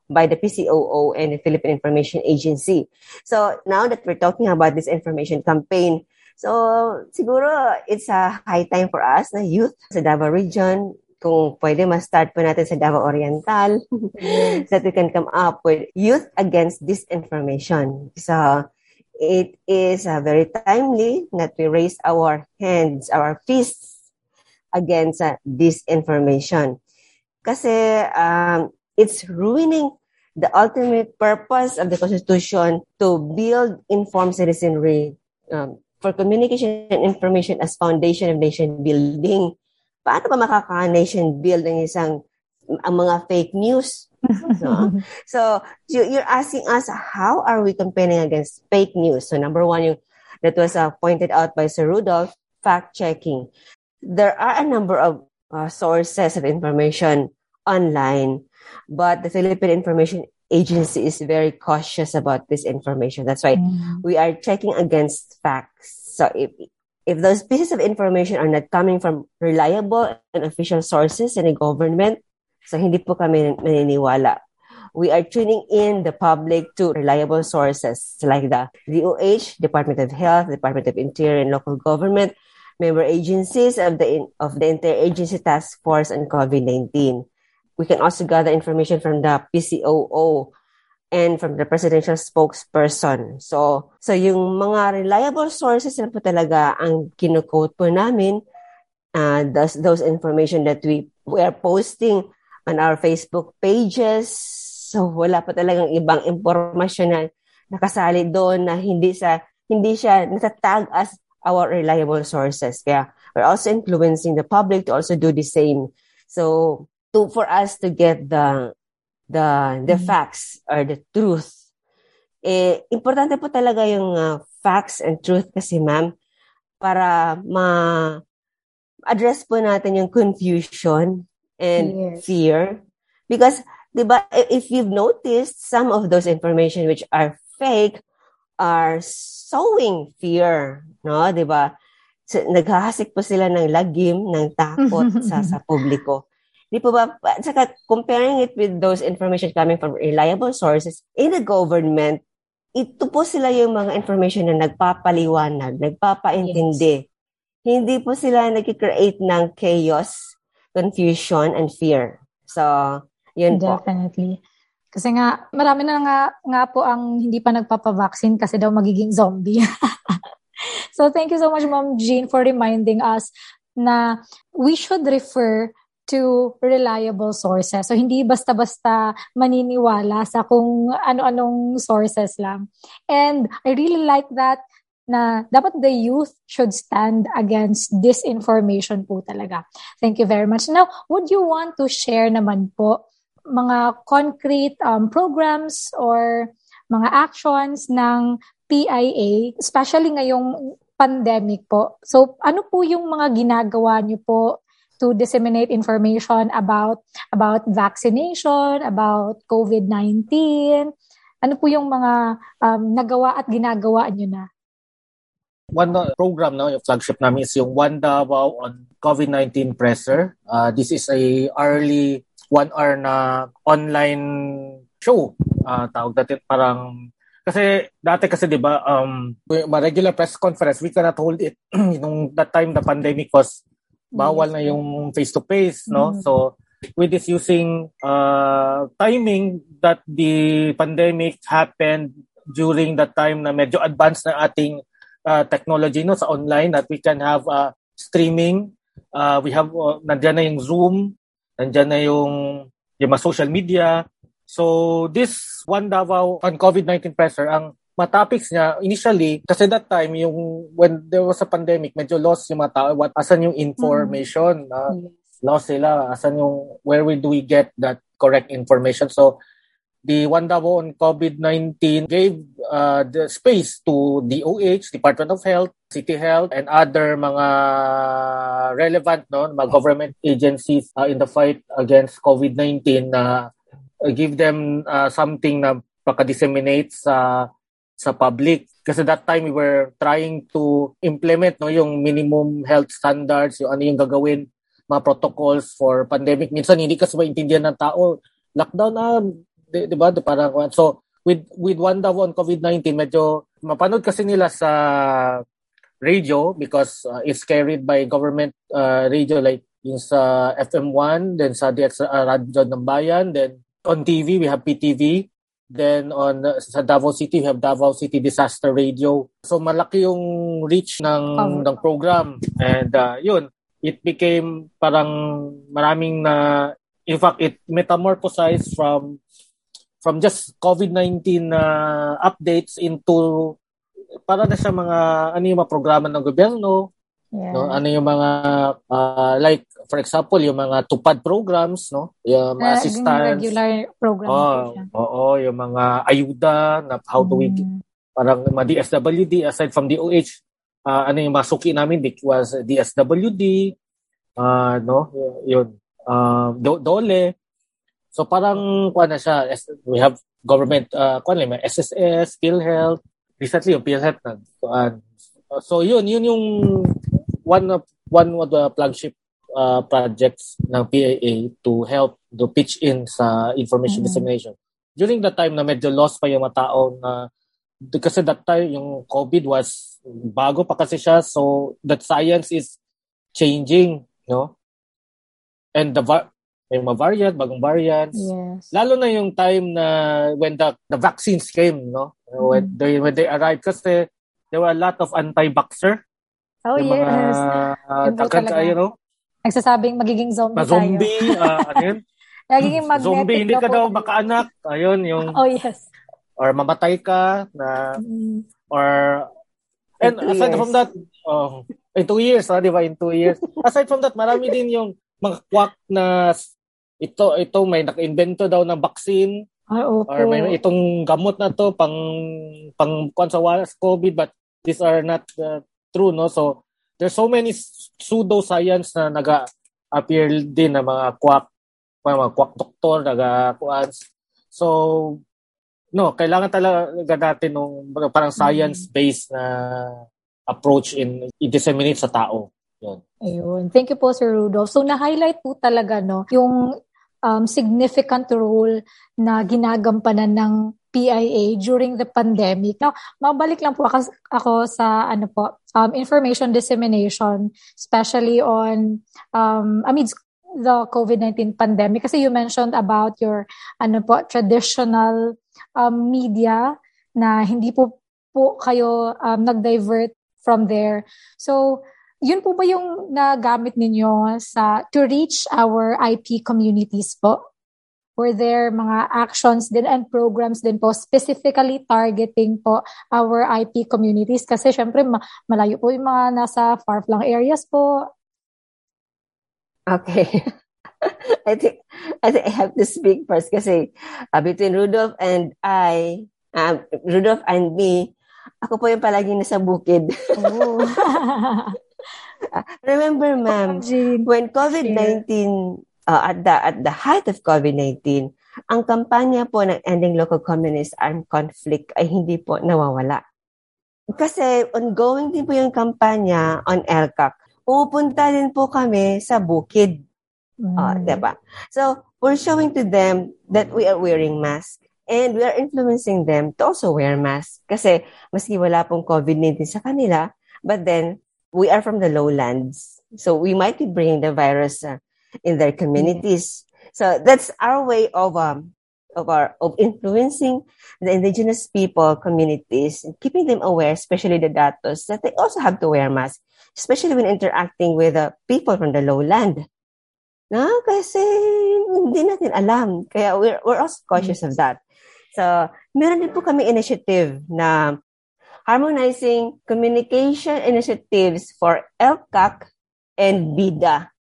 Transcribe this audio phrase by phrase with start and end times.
[0.09, 2.89] by the PCOO and the Philippine Information Agency.
[3.23, 8.89] So now that we're talking about this information campaign, so siguro it's a high time
[8.89, 13.83] for us na youth sa Davao region kung pwede ma-start po natin sa Davao Oriental
[14.65, 18.09] so that we can come up with youth against disinformation.
[18.17, 18.65] So
[19.19, 24.11] it is uh, very timely that we raise our hands, our fists
[24.73, 26.79] against uh, disinformation.
[27.43, 29.91] Kasi um, it's ruining
[30.39, 35.19] the ultimate purpose of the Constitution to build informed citizenry
[35.51, 39.51] um, for communication and information as foundation of nation building
[40.09, 42.23] paano ba makaka-nation build ng isang
[42.83, 44.07] ang mga fake news?
[44.59, 44.91] No?
[45.25, 49.29] so, you're asking us, how are we campaigning against fake news?
[49.29, 49.97] So, number one, yung,
[50.43, 53.47] that was uh, pointed out by Sir Rudolph, fact-checking.
[54.01, 57.29] There are a number of uh, sources of information
[57.65, 58.43] online,
[58.87, 63.25] but the Philippine Information Agency is very cautious about this information.
[63.25, 64.01] That's why mm.
[64.03, 66.15] we are checking against facts.
[66.17, 66.51] So, if,
[67.05, 71.53] if those pieces of information are not coming from reliable and official sources in the
[71.53, 72.19] government,
[72.69, 74.37] so hindi po kami naniniwala.
[74.93, 80.49] We are tuning in the public to reliable sources like the DOH, Department of Health,
[80.49, 82.33] Department of Interior and Local Government,
[82.77, 87.25] member agencies of the of the Interagency Task Force on COVID-19.
[87.77, 90.53] We can also gather information from the PCOO,
[91.11, 93.41] and from the presidential spokesperson.
[93.41, 98.41] So, so yung mga reliable sources na po talaga ang kinukote po namin,
[99.17, 102.29] uh, those, those information that we, we are posting
[102.67, 104.31] on our Facebook pages.
[104.89, 107.21] So, wala pa talagang ibang impormasyon na
[107.69, 111.13] nakasali doon na hindi sa hindi siya natatag as
[111.45, 112.81] our reliable sources.
[112.81, 115.93] Kaya we're also influencing the public to also do the same.
[116.25, 118.73] So, to for us to get the
[119.29, 119.45] the
[119.85, 120.09] the mm-hmm.
[120.09, 121.53] facts or the truth.
[122.41, 126.15] Eh, importante po talaga yung uh, facts and truth kasi ma'am
[126.79, 127.67] para ma
[129.03, 131.28] address po natin yung confusion
[131.59, 132.25] and yes.
[132.25, 132.79] fear
[133.27, 137.99] because 'di ba if you've noticed some of those information which are fake
[138.57, 141.75] are sowing fear no 'di ba
[142.23, 146.29] so, naghahasik po sila ng lagim ng takot sa sa publiko
[146.69, 151.41] Di po ba, saka comparing it with those information coming from reliable sources in the
[151.41, 152.21] government,
[152.77, 156.95] ito po sila yung mga information na nagpapaliwanag, nagpapaintindi.
[157.01, 157.09] Yes.
[157.65, 160.28] Hindi po sila nag-create ng chaos,
[160.79, 162.23] confusion, and fear.
[162.47, 162.63] So,
[163.35, 163.67] yun Definitely.
[163.67, 163.83] po.
[163.83, 164.33] Definitely.
[164.89, 169.61] Kasi nga, marami na nga, nga po ang hindi pa nagpapavaccine kasi daw magiging zombie.
[170.97, 173.29] so, thank you so much, Ma'am Jean, for reminding us
[173.77, 175.69] na we should refer
[176.09, 177.85] to reliable sources.
[177.85, 182.73] So, hindi basta-basta maniniwala sa kung ano-anong sources lang.
[183.05, 184.65] And I really like that
[185.09, 189.65] na dapat the youth should stand against disinformation po talaga.
[189.97, 190.69] Thank you very much.
[190.69, 193.09] Now, would you want to share naman po
[193.49, 196.53] mga concrete um, programs or
[196.93, 198.37] mga actions ng
[198.69, 201.97] PIA, especially ngayong pandemic po.
[202.05, 204.61] So, ano po yung mga ginagawa niyo po
[204.99, 210.27] to disseminate information about about vaccination, about COVID-19?
[211.39, 214.43] Ano po yung mga um, nagawa at ginagawa niyo na?
[215.69, 220.35] One uh, program, no, yung flagship namin is yung One Davao on COVID-19 Presser.
[220.45, 224.25] Uh, this is a early one hour na online
[224.99, 225.37] show.
[225.63, 227.13] Uh, tawag natin parang
[227.49, 229.33] kasi dati kasi 'di ba um
[229.81, 233.65] regular press conference we cannot hold it nung that time the pandemic was
[234.13, 236.21] bawal na yung face to face no mm-hmm.
[236.21, 236.53] so
[236.93, 242.13] with this using uh, timing that the pandemic happened
[242.53, 244.81] during that time na medyo advanced na ating
[245.25, 248.71] uh, technology no sa online that we can have uh, streaming
[249.15, 250.95] uh, we have uh, nandiyan na yung Zoom
[251.59, 252.33] nandiyan na yung
[252.99, 254.03] yung mga social media
[254.43, 260.15] so this one Davao on COVID-19 presser ang mga topics niya, initially, kasi that time,
[260.15, 262.87] yung when there was a pandemic, medyo lost yung mga tao.
[262.95, 264.63] What, asan yung information?
[264.63, 264.71] Mm.
[264.71, 265.11] Uh,
[265.43, 266.07] lost sila.
[266.07, 269.11] Asan yung, where we do we get that correct information?
[269.11, 269.43] So,
[270.03, 272.39] the Davao on COVID-19 gave
[272.71, 277.45] uh, the space to DOH, Department of Health, City Health, and other mga
[278.75, 283.51] relevant no, mga government agencies uh, in the fight against COVID-19 na
[283.99, 287.47] uh, give them uh, something na paka-disseminate sa
[287.99, 288.71] sa public.
[288.87, 293.81] Kasi that time we were trying to implement no yung minimum health standards yung ano
[293.83, 294.47] yung gagawin
[294.89, 296.49] mga protocols for pandemic.
[296.49, 298.17] Minsan hindi kasi maintindihan ng tao.
[298.57, 299.21] Lockdown na
[299.69, 300.11] di, di ba?
[300.11, 304.71] Parang, so, with, with one daw on COVID-19, medyo mapanood kasi nila sa
[305.99, 311.71] radio because uh, it's carried by government uh, radio like yung sa FM1, then sa
[311.71, 315.31] DX uh, Radyo ng Bayan, then on TV we have PTV,
[315.71, 319.31] then on uh, sa Davao City we have Davao City Disaster Radio.
[319.43, 323.47] So malaki yung reach ng um, ng program and uh, yun,
[323.79, 326.75] it became parang maraming na
[327.07, 329.23] in fact it metamorphosized from
[329.99, 333.55] from just COVID-19 uh, updates into
[334.25, 334.97] para na sa mga
[335.37, 336.95] ano yung mga programa ng gobyerno
[337.29, 337.53] yeah.
[337.53, 337.69] no?
[337.69, 338.29] Ano yung mga
[338.89, 342.17] uh, like for example yung mga tupad programs no?
[342.25, 343.25] Yung mga uh, assistance.
[343.37, 344.61] regular program oh,
[344.95, 347.83] oo oh, yung mga ayuda na how do we mm.
[348.15, 350.41] parang mga DSWD aside from DOH
[350.87, 353.75] uh, ano yung masuki namin it was DSWD
[354.39, 355.11] uh, no?
[355.43, 355.75] Yun.
[356.07, 357.35] Uh, do, dole
[358.09, 359.45] So parang kuha na siya,
[359.85, 363.01] we have government, uh, kuha na, SSS, PhilHealth,
[363.37, 364.37] recently yung PhilHealth na.
[364.65, 364.91] Uh,
[365.61, 366.43] so yun, yun yung
[367.43, 369.13] one of, one of the flagship
[369.55, 374.09] uh, projects ng PAA to help to pitch in sa information mm-hmm.
[374.09, 374.53] dissemination.
[374.97, 377.29] During the time na medyo lost pa yung mga tao na
[377.79, 379.99] kasi that time yung COVID was
[380.35, 382.75] bago pa kasi siya so that science is
[383.31, 384.59] changing no
[385.71, 386.03] and the
[386.69, 388.17] may mga variant, bagong variants.
[388.17, 388.69] Yes.
[388.69, 389.85] Lalo na yung time na
[390.37, 392.13] when the, the vaccines came, no?
[392.29, 392.45] Mm.
[392.45, 394.05] When, they, when they arrived kasi
[394.53, 396.05] there were a lot of anti-vaxxer.
[396.69, 397.33] Oh, yung yes.
[397.33, 398.93] Mga, uh, uh, you know?
[399.41, 400.77] Nagsasabing magiging zombie tayo.
[400.77, 401.97] zombie, uh, ano yun?
[402.53, 403.05] Nagiging magnetic.
[403.17, 404.47] Zombie, hindi ka daw makaanak.
[404.65, 405.27] Ayun, yung...
[405.33, 405.89] Oh, yes.
[406.37, 407.97] Or mamatay ka na...
[407.97, 408.45] Mm.
[408.69, 408.85] Or...
[409.99, 410.59] And aside years.
[410.61, 410.89] from that,
[411.27, 412.85] oh, in two years, ah, di ba?
[412.85, 413.35] In two years.
[413.67, 416.31] Aside from that, marami din yung mga quack na
[416.99, 420.11] ito ito may naka-invento daw ng vaccine Ay, opo.
[420.11, 421.95] or may itong gamot na to pang
[422.75, 423.39] pang kwan sa
[423.79, 424.35] COVID but
[424.67, 425.63] these are not uh,
[425.95, 426.67] true no so
[426.99, 427.55] there's so many
[427.95, 429.47] pseudo science na naga
[429.87, 431.47] appear din na mga quack
[432.03, 434.03] mga quack doktor naga kuans
[434.51, 434.67] so
[435.95, 439.41] no kailangan talaga natin ng parang science based na
[440.43, 442.99] approach in i-disseminate sa tao yun.
[443.19, 443.63] Ayun.
[443.67, 444.71] Thank you po, Sir Rudolph.
[444.71, 446.79] So, na-highlight po talaga, no, yung
[447.23, 448.81] um, significant role
[449.19, 450.53] na ginagampanan ng
[450.89, 452.81] PIA during the pandemic.
[452.81, 459.85] Now, mabalik lang po ako, ako sa ano po, um, information dissemination, especially on um,
[459.85, 460.17] amidst
[460.57, 462.09] the COVID-19 pandemic.
[462.09, 463.45] Kasi you mentioned about your
[463.77, 465.37] ano po, traditional
[465.77, 466.73] um, media
[467.13, 468.01] na hindi po
[468.33, 471.05] po kayo um, nag-divert from there.
[471.37, 471.83] So,
[472.19, 477.55] yun po ba yung nagamit ninyo sa to reach our IP communities po?
[478.19, 482.83] Were there mga actions din and programs din po specifically targeting po
[483.15, 484.43] our IP communities?
[484.43, 488.11] Kasi syempre ma- malayo po yung mga nasa far-flung areas po.
[489.87, 490.27] Okay.
[491.47, 491.79] I think
[492.19, 493.95] I think I have to speak first kasi
[494.35, 498.11] uh, between Rudolph and I, um, Rudolph and me,
[498.59, 500.11] ako po yung palaging nasa bukid.
[500.35, 500.83] Oh.
[502.83, 503.83] Remember, ma'am,
[504.23, 505.27] when COVID-19,
[506.07, 508.33] uh, at, the, at the height of COVID-19,
[508.67, 513.23] ang kampanya po ng Ending Local Communist Armed Conflict ay hindi po nawawala.
[514.09, 517.37] Kasi ongoing din po yung kampanya on LCAC.
[517.61, 520.01] Pupunta din po kami sa bukid.
[520.57, 520.75] Mm.
[520.75, 521.37] Uh, diba?
[521.69, 526.57] So, we're showing to them that we are wearing masks and we are influencing them
[526.57, 527.61] to also wear masks.
[527.69, 528.01] Kasi
[528.33, 530.33] maski wala pong COVID-19 sa kanila,
[530.65, 533.01] but then we are from the lowlands.
[533.17, 534.97] So we might be bringing the virus uh,
[535.43, 536.65] in their communities.
[536.93, 538.73] So that's our way of um,
[539.15, 540.61] of our of influencing
[541.01, 545.79] the indigenous people communities and keeping them aware, especially the datos, that they also have
[545.79, 546.41] to wear masks,
[546.77, 549.65] especially when interacting with uh, people from the lowland.
[550.49, 551.21] Na kasi
[551.93, 553.05] hindi natin alam.
[553.05, 554.81] Kaya we're, we're also cautious of that.
[555.37, 558.01] So, meron din po kami initiative na
[558.69, 562.69] harmonizing communication initiatives for LCAC
[563.17, 564.13] and BIDA.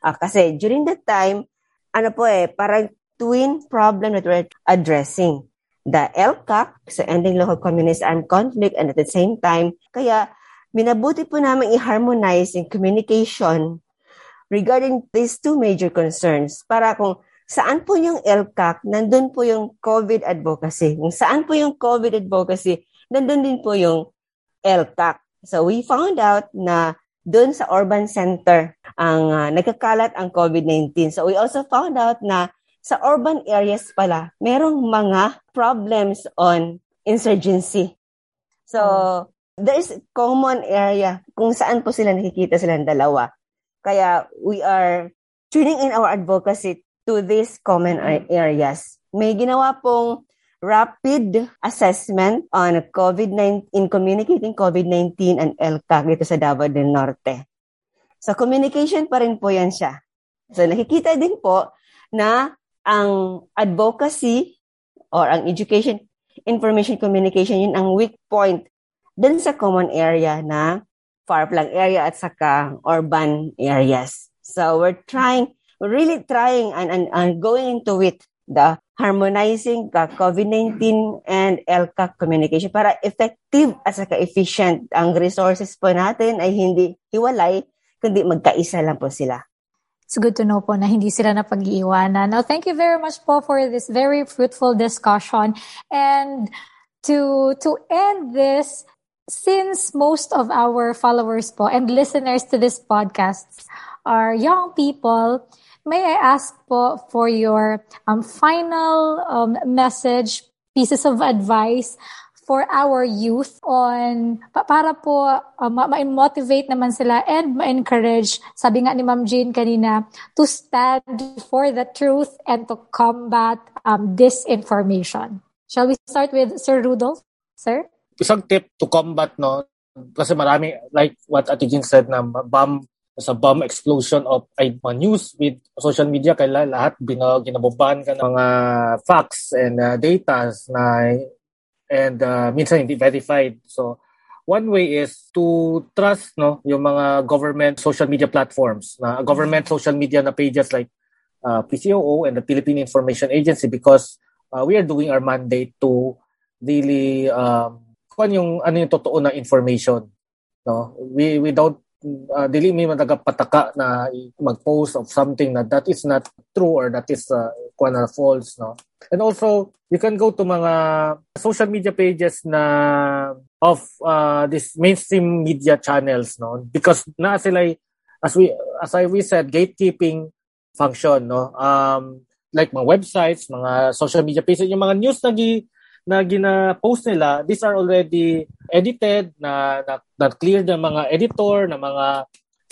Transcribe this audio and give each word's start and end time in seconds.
Uh, 0.00 0.16
kasi 0.16 0.56
during 0.56 0.88
that 0.88 1.04
time, 1.04 1.44
ano 1.92 2.08
po 2.08 2.24
eh, 2.24 2.48
parang 2.48 2.88
twin 3.20 3.60
problem 3.68 4.16
that 4.16 4.24
we're 4.24 4.48
addressing. 4.64 5.44
The 5.84 6.08
LCAC, 6.16 6.88
so 6.88 7.04
Ending 7.04 7.36
Local 7.36 7.60
Communist 7.60 8.00
Armed 8.00 8.32
Conflict, 8.32 8.72
and 8.80 8.88
at 8.88 8.96
the 8.96 9.04
same 9.04 9.36
time, 9.44 9.76
kaya 9.92 10.32
minabuti 10.72 11.28
po 11.28 11.36
namin 11.36 11.76
i-harmonize 11.76 12.56
yung 12.56 12.72
communication 12.72 13.84
regarding 14.48 15.04
these 15.12 15.36
two 15.36 15.60
major 15.60 15.92
concerns 15.92 16.64
para 16.64 16.96
kung 16.96 17.20
saan 17.44 17.84
po 17.84 18.00
yung 18.00 18.24
LCAC, 18.24 18.88
nandun 18.88 19.28
po 19.36 19.44
yung 19.44 19.76
COVID 19.84 20.24
advocacy. 20.24 20.96
Kung 20.96 21.12
saan 21.12 21.44
po 21.44 21.52
yung 21.52 21.76
COVID 21.76 22.24
advocacy, 22.24 22.88
nandun 23.12 23.44
din 23.44 23.58
po 23.60 23.76
yung 23.76 24.08
LCAC. 24.64 25.20
So 25.44 25.68
we 25.68 25.84
found 25.84 26.16
out 26.16 26.48
na 26.56 26.96
doon 27.28 27.52
sa 27.52 27.68
urban 27.68 28.08
center 28.08 28.74
ang 28.96 29.28
uh, 29.30 29.48
nagkakalat 29.52 30.16
ang 30.16 30.32
COVID-19. 30.32 31.12
So 31.12 31.28
we 31.28 31.36
also 31.36 31.62
found 31.68 32.00
out 32.00 32.24
na 32.24 32.50
sa 32.82 32.98
urban 33.04 33.46
areas 33.46 33.94
pala, 33.94 34.34
merong 34.42 34.82
mga 34.82 35.38
problems 35.54 36.26
on 36.34 36.82
insurgency. 37.06 37.94
So 38.66 38.80
there 39.54 39.78
is 39.78 39.94
common 40.16 40.66
area 40.66 41.22
kung 41.36 41.54
saan 41.54 41.86
po 41.86 41.94
sila 41.94 42.16
nakikita 42.16 42.58
silang 42.58 42.88
dalawa. 42.88 43.30
Kaya 43.86 44.26
we 44.42 44.64
are 44.64 45.14
tuning 45.52 45.78
in 45.78 45.94
our 45.94 46.10
advocacy 46.10 46.82
to 47.06 47.22
these 47.22 47.58
common 47.62 48.02
areas. 48.30 48.98
May 49.14 49.36
ginawa 49.38 49.78
pong 49.78 50.26
rapid 50.62 51.50
assessment 51.58 52.46
on 52.54 52.78
COVID-19 52.94 53.66
in 53.74 53.90
communicating 53.90 54.54
COVID-19 54.54 55.42
and 55.42 55.52
LCAC 55.58 56.02
dito 56.06 56.22
sa 56.22 56.38
Davao 56.38 56.70
del 56.70 56.94
Norte. 56.94 57.50
So 58.22 58.38
communication 58.38 59.10
pa 59.10 59.18
rin 59.18 59.42
po 59.42 59.50
yan 59.50 59.74
siya. 59.74 59.98
So 60.54 60.62
nakikita 60.62 61.18
din 61.18 61.42
po 61.42 61.74
na 62.14 62.54
ang 62.86 63.42
advocacy 63.58 64.62
or 65.10 65.26
ang 65.26 65.50
education 65.50 66.06
information 66.46 66.96
communication 66.96 67.60
yun 67.60 67.74
ang 67.74 67.92
weak 67.98 68.14
point 68.30 68.64
dun 69.18 69.42
sa 69.42 69.58
common 69.58 69.90
area 69.90 70.40
na 70.40 70.86
far-flung 71.26 71.70
area 71.74 72.06
at 72.06 72.14
saka 72.14 72.78
urban 72.86 73.50
areas. 73.58 74.30
So 74.42 74.78
we're 74.78 74.98
trying, 75.06 75.54
we're 75.78 75.92
really 75.92 76.22
trying 76.26 76.74
and, 76.74 76.90
and, 76.90 77.06
and 77.10 77.42
going 77.42 77.78
into 77.78 78.02
it 78.02 78.22
the 78.54 78.78
harmonizing 79.00 79.90
the 79.90 80.06
COVID-19 80.14 80.78
and 81.26 81.58
LCAC 81.66 82.20
communication 82.20 82.70
para 82.70 82.94
effective 83.02 83.74
at 83.82 83.96
saka 83.96 84.20
efficient 84.20 84.86
ang 84.92 85.16
resources 85.16 85.74
po 85.74 85.90
natin 85.90 86.38
ay 86.38 86.52
hindi 86.52 86.94
hiwalay, 87.10 87.64
kundi 87.98 88.22
magkaisa 88.22 88.84
lang 88.84 89.00
po 89.00 89.08
sila. 89.08 89.40
It's 90.12 90.20
good 90.20 90.36
to 90.36 90.44
know 90.44 90.60
po 90.60 90.76
na 90.76 90.84
hindi 90.84 91.08
sila 91.08 91.32
na 91.32 91.40
pag-iiwanan. 91.40 92.36
Now, 92.36 92.44
thank 92.44 92.68
you 92.68 92.76
very 92.76 93.00
much 93.00 93.24
po 93.24 93.40
for 93.40 93.64
this 93.64 93.88
very 93.88 94.28
fruitful 94.28 94.76
discussion. 94.76 95.56
And 95.88 96.52
to 97.08 97.56
to 97.64 97.80
end 97.88 98.36
this, 98.36 98.84
since 99.24 99.96
most 99.96 100.36
of 100.36 100.52
our 100.52 100.92
followers 100.92 101.48
po 101.48 101.64
and 101.64 101.88
listeners 101.88 102.44
to 102.52 102.60
this 102.60 102.76
podcast 102.76 103.64
are 104.04 104.36
young 104.36 104.76
people, 104.76 105.48
May 105.82 106.14
I 106.14 106.38
ask 106.38 106.54
po 106.70 106.94
for 107.10 107.26
your 107.26 107.82
um, 108.06 108.22
final 108.22 109.18
um, 109.26 109.58
message, 109.66 110.46
pieces 110.78 111.02
of 111.02 111.18
advice 111.18 111.98
for 112.46 112.66
our 112.70 113.02
youth 113.02 113.58
on 113.66 114.38
pa- 114.54 114.62
para 114.62 114.94
po 114.94 115.26
uh, 115.42 115.70
ma-motivate 115.70 116.70
naman 116.70 116.94
sila 116.94 117.26
and 117.26 117.58
ma-encourage, 117.58 118.38
sabi 118.54 118.86
nga 118.86 118.94
ni 118.94 119.02
Ma'am 119.02 119.26
Jean 119.26 119.50
kanina, 119.50 120.06
to 120.38 120.46
stand 120.46 121.18
for 121.50 121.74
the 121.74 121.86
truth 121.98 122.30
and 122.46 122.70
to 122.70 122.78
combat 122.94 123.58
um, 123.82 124.14
disinformation. 124.14 125.42
Shall 125.66 125.90
we 125.90 125.98
start 126.06 126.30
with 126.30 126.62
Sir 126.62 126.78
Rudolph? 126.78 127.26
Sir? 127.58 127.90
Isang 128.22 128.46
tip 128.46 128.70
to 128.78 128.86
combat, 128.86 129.34
no? 129.34 129.66
Kasi 130.14 130.38
marami, 130.38 130.78
like 130.94 131.18
what 131.26 131.50
Ate 131.50 131.66
Jean 131.66 131.82
said, 131.82 132.06
na 132.06 132.22
bomb 132.22 132.86
sa 133.20 133.36
bomb 133.36 133.60
explosion 133.60 134.24
of 134.24 134.48
ay, 134.56 134.72
news 134.96 135.36
with 135.36 135.60
social 135.76 136.08
media 136.08 136.32
kaya 136.32 136.64
lahat 136.64 136.96
bina, 136.96 137.44
ginaboban 137.44 138.00
ka 138.00 138.16
ng 138.16 138.24
mga 138.24 138.46
facts 139.04 139.52
and 139.52 139.76
uh, 139.76 140.00
data 140.00 140.48
na 140.72 141.12
and 141.92 142.18
uh, 142.24 142.48
minsan 142.56 142.88
hindi 142.88 142.96
verified. 142.96 143.60
So 143.68 144.00
one 144.48 144.72
way 144.72 144.96
is 144.96 145.28
to 145.36 145.84
trust 145.92 146.40
no 146.40 146.64
yung 146.64 146.80
mga 146.82 147.28
government 147.28 147.76
social 147.78 148.08
media 148.08 148.26
platforms 148.26 148.96
na 148.96 149.20
government 149.20 149.68
social 149.68 149.94
media 149.94 150.24
na 150.24 150.32
pages 150.32 150.72
like 150.72 150.88
uh, 151.44 151.60
PCOO 151.68 152.26
and 152.26 152.40
the 152.40 152.44
Philippine 152.44 152.80
Information 152.80 153.28
Agency 153.28 153.68
because 153.68 154.16
uh, 154.50 154.64
we 154.64 154.74
are 154.80 154.86
doing 154.86 155.12
our 155.12 155.20
mandate 155.20 155.76
to 155.84 156.16
really 156.64 157.28
um 157.28 157.92
kung 158.08 158.32
yung 158.32 158.50
ano 158.64 158.76
yung 158.80 158.92
totoo 158.92 159.20
na 159.20 159.36
information 159.36 160.08
no? 160.66 160.94
We 160.98 161.42
we 161.42 161.50
don't 161.50 161.81
uh, 162.04 162.46
dili 162.50 162.74
mi 162.74 162.86
pataka 162.86 163.72
na 163.78 164.10
mag-post 164.40 164.98
of 164.98 165.06
something 165.08 165.54
na 165.54 165.62
that 165.62 165.86
is 165.88 166.04
not 166.04 166.26
true 166.54 166.78
or 166.82 166.86
that 166.90 167.08
is 167.10 167.26
uh, 167.30 167.50
na 167.82 168.06
false 168.06 168.58
no? 168.58 168.76
And 169.10 169.22
also 169.22 169.74
you 169.90 169.98
can 169.98 170.14
go 170.16 170.30
to 170.30 170.44
mga 170.46 170.72
social 171.34 171.66
media 171.66 171.90
pages 171.90 172.46
na 172.46 173.34
of 173.58 173.82
uh, 174.04 174.46
this 174.46 174.76
mainstream 174.78 175.42
media 175.42 175.78
channels 175.78 176.38
no? 176.38 176.62
Because 176.62 177.02
na 177.18 177.38
sila 177.38 177.66
as 178.22 178.32
we 178.38 178.54
as 178.82 178.94
I 178.94 179.06
we 179.06 179.22
said 179.22 179.50
gatekeeping 179.50 180.30
function 180.78 181.26
no? 181.26 181.50
Um 181.58 182.22
like 182.54 182.70
mga 182.70 182.86
websites 182.86 183.50
mga 183.50 183.96
social 183.96 184.22
media 184.22 184.42
pages 184.46 184.70
yung 184.70 184.82
mga 184.82 184.98
news 184.98 185.18
na 185.24 185.34
gi, 185.34 185.66
na 186.02 186.22
gina-post 186.26 187.06
nila, 187.06 187.46
these 187.46 187.62
are 187.62 187.78
already 187.78 188.46
edited, 188.70 189.30
na, 189.38 189.82
na, 189.86 189.94
na 190.18 190.26
clear 190.34 190.66
ng 190.66 190.80
mga 190.80 191.02
editor, 191.14 191.70
ng 191.70 191.78
mga 191.78 192.06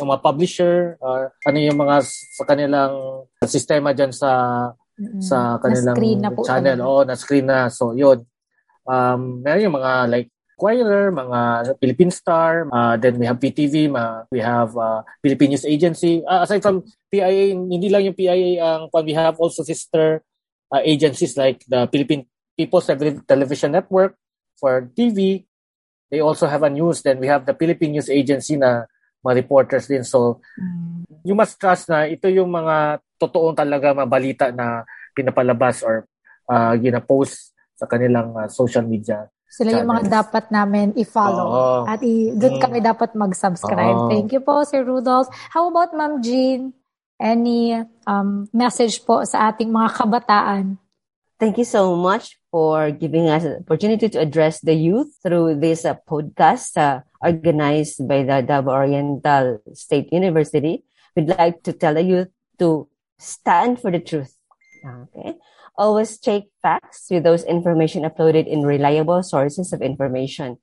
ng 0.00 0.08
mga 0.08 0.22
publisher, 0.24 0.96
uh, 1.04 1.28
ano 1.44 1.58
yung 1.60 1.76
mga 1.76 2.00
sa 2.08 2.44
kanilang 2.48 3.28
sistema 3.44 3.92
diyan 3.92 4.16
sa 4.16 4.30
mm-hmm. 4.96 5.20
sa 5.20 5.60
kanilang 5.60 5.96
na 5.96 6.32
na 6.32 6.40
channel. 6.40 6.78
Oo, 6.80 7.04
na-screen 7.04 7.44
na. 7.44 7.68
So, 7.68 7.92
yun. 7.92 8.24
Um, 8.88 9.44
meron 9.44 9.68
yung 9.68 9.76
mga 9.76 9.92
like 10.08 10.32
Inquirer, 10.60 11.08
mga 11.08 11.40
Philippine 11.80 12.12
Star, 12.12 12.68
uh, 12.68 12.92
then 13.00 13.16
we 13.16 13.24
have 13.24 13.40
PTV, 13.40 13.88
ma, 13.88 14.28
we 14.28 14.44
have 14.44 14.76
uh, 14.76 15.00
Philippine 15.24 15.56
News 15.56 15.64
Agency. 15.64 16.20
Uh, 16.20 16.44
aside 16.44 16.60
from 16.60 16.84
PIA, 17.08 17.56
hindi 17.56 17.88
lang 17.88 18.04
yung 18.04 18.12
PIA 18.12 18.60
ang 18.60 18.92
we 18.92 19.16
have 19.16 19.40
also 19.40 19.64
sister 19.64 20.20
uh, 20.68 20.84
agencies 20.84 21.32
like 21.40 21.64
the 21.64 21.88
Philippine 21.88 22.28
People's 22.60 22.92
Television 23.24 23.72
Network 23.72 24.20
for 24.60 24.92
TV. 24.92 25.48
They 26.12 26.20
also 26.20 26.44
have 26.44 26.60
a 26.60 26.68
news. 26.68 27.00
Then 27.00 27.16
we 27.16 27.32
have 27.32 27.48
the 27.48 27.56
Philippine 27.56 27.96
News 27.96 28.12
Agency 28.12 28.60
na 28.60 28.84
mga 29.24 29.34
reporters 29.40 29.88
din. 29.88 30.04
So, 30.04 30.44
mm. 30.60 31.24
you 31.24 31.32
must 31.32 31.56
trust 31.56 31.88
na 31.88 32.04
ito 32.04 32.28
yung 32.28 32.52
mga 32.52 33.00
totoong 33.16 33.56
talaga 33.56 33.96
mabalita 33.96 34.52
na 34.52 34.84
pinapalabas 35.16 35.80
or 35.80 36.04
uh, 36.52 36.76
gina-post 36.76 37.56
sa 37.80 37.88
kanilang 37.88 38.36
uh, 38.36 38.48
social 38.52 38.84
media. 38.84 39.24
Sila 39.48 39.72
channels. 39.72 39.80
yung 39.80 39.90
mga 39.96 40.04
dapat 40.20 40.44
namin 40.52 40.92
i-follow. 41.00 41.48
Oo. 41.48 41.76
At 41.88 42.04
i- 42.04 42.36
doon 42.36 42.60
mm. 42.60 42.62
kami 42.62 42.78
dapat 42.84 43.16
mag-subscribe. 43.16 43.96
Oo. 44.04 44.10
Thank 44.12 44.36
you 44.36 44.44
po, 44.44 44.60
Sir 44.68 44.84
Rudolph. 44.84 45.32
How 45.56 45.64
about 45.72 45.96
Ma'am 45.96 46.20
Jean? 46.20 46.76
Any 47.20 47.76
um, 48.08 48.48
message 48.52 49.04
po 49.04 49.24
sa 49.28 49.52
ating 49.52 49.68
mga 49.68 49.92
kabataan? 49.92 50.80
Thank 51.40 51.56
you 51.56 51.64
so 51.64 51.96
much 51.96 52.36
for 52.50 52.90
giving 52.90 53.32
us 53.32 53.44
an 53.44 53.64
opportunity 53.64 54.10
to 54.10 54.20
address 54.20 54.60
the 54.60 54.74
youth 54.74 55.16
through 55.24 55.56
this 55.56 55.86
uh, 55.86 55.96
podcast 56.06 56.76
uh, 56.76 57.00
organized 57.24 58.06
by 58.06 58.24
the 58.24 58.44
Davao 58.44 58.84
Oriental 58.84 59.62
State 59.72 60.12
University. 60.12 60.84
We'd 61.16 61.32
like 61.32 61.62
to 61.62 61.72
tell 61.72 61.94
the 61.94 62.04
youth 62.04 62.28
to 62.58 62.88
stand 63.18 63.80
for 63.80 63.90
the 63.90 64.00
truth. 64.00 64.36
Okay. 64.84 65.40
Always 65.78 66.20
check 66.20 66.44
facts 66.60 67.08
with 67.08 67.24
those 67.24 67.44
information 67.44 68.02
uploaded 68.02 68.46
in 68.46 68.60
reliable 68.60 69.22
sources 69.22 69.72
of 69.72 69.80
information. 69.80 70.58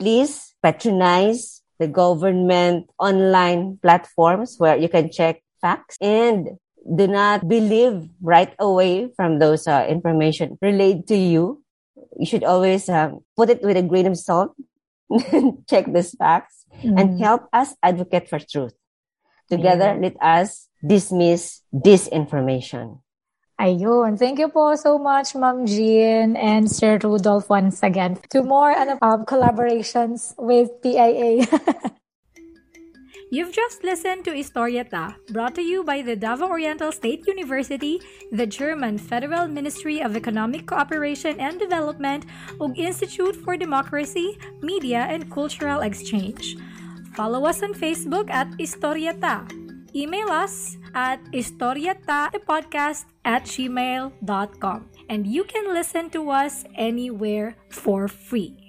Please 0.00 0.56
patronize 0.60 1.62
the 1.78 1.86
government 1.86 2.90
online 2.98 3.78
platforms 3.80 4.56
where 4.58 4.76
you 4.76 4.88
can 4.88 5.12
check 5.12 5.38
facts 5.62 5.96
and 6.00 6.58
do 6.84 7.06
not 7.06 7.48
believe 7.48 8.08
right 8.20 8.54
away 8.58 9.08
from 9.16 9.38
those 9.38 9.66
uh, 9.66 9.86
information 9.88 10.58
relayed 10.60 11.06
to 11.08 11.16
you. 11.16 11.62
You 12.18 12.26
should 12.26 12.44
always 12.44 12.88
um, 12.88 13.20
put 13.36 13.50
it 13.50 13.62
with 13.62 13.76
a 13.76 13.82
grain 13.82 14.06
of 14.06 14.16
salt, 14.16 14.54
check 15.68 15.90
these 15.92 16.14
facts, 16.14 16.66
mm. 16.82 17.00
and 17.00 17.20
help 17.20 17.48
us 17.52 17.74
advocate 17.82 18.28
for 18.28 18.38
truth. 18.38 18.74
Together, 19.50 19.96
let 20.00 20.16
us 20.22 20.68
dismiss 20.86 21.60
disinformation. 21.72 23.00
Ayun. 23.60 24.18
Thank 24.18 24.42
you 24.42 24.48
po 24.48 24.74
so 24.74 24.98
much, 24.98 25.34
Ma'am 25.38 25.62
Jean 25.66 26.34
and 26.34 26.66
Sir 26.66 26.98
Rudolph 26.98 27.48
once 27.48 27.82
again. 27.86 28.18
To 28.34 28.42
more 28.42 28.74
ano, 28.74 28.98
um, 28.98 29.24
collaborations 29.24 30.34
with 30.38 30.74
PIA. 30.82 31.46
You've 33.34 33.50
just 33.50 33.82
listened 33.82 34.22
to 34.26 34.30
Historieta, 34.30 35.16
brought 35.32 35.56
to 35.56 35.60
you 35.60 35.82
by 35.82 36.02
the 36.02 36.14
Davao 36.14 36.46
Oriental 36.46 36.92
State 36.92 37.26
University, 37.26 38.00
the 38.30 38.46
German 38.46 38.96
Federal 38.96 39.48
Ministry 39.48 39.98
of 40.00 40.14
Economic 40.14 40.70
Cooperation 40.70 41.40
and 41.40 41.58
Development, 41.58 42.24
ug 42.60 42.78
Institute 42.78 43.34
for 43.34 43.56
Democracy, 43.56 44.38
Media, 44.62 45.10
and 45.10 45.26
Cultural 45.34 45.80
Exchange. 45.80 46.54
Follow 47.18 47.42
us 47.50 47.60
on 47.60 47.74
Facebook 47.74 48.30
at 48.30 48.46
Historieta. 48.54 49.50
Email 49.96 50.30
us 50.30 50.78
at 50.94 51.18
historietapodcast 51.34 53.02
at 53.24 53.42
gmail.com. 53.50 54.78
And 55.08 55.26
you 55.26 55.42
can 55.42 55.74
listen 55.74 56.08
to 56.10 56.30
us 56.30 56.62
anywhere 56.78 57.56
for 57.68 58.06
free. 58.06 58.63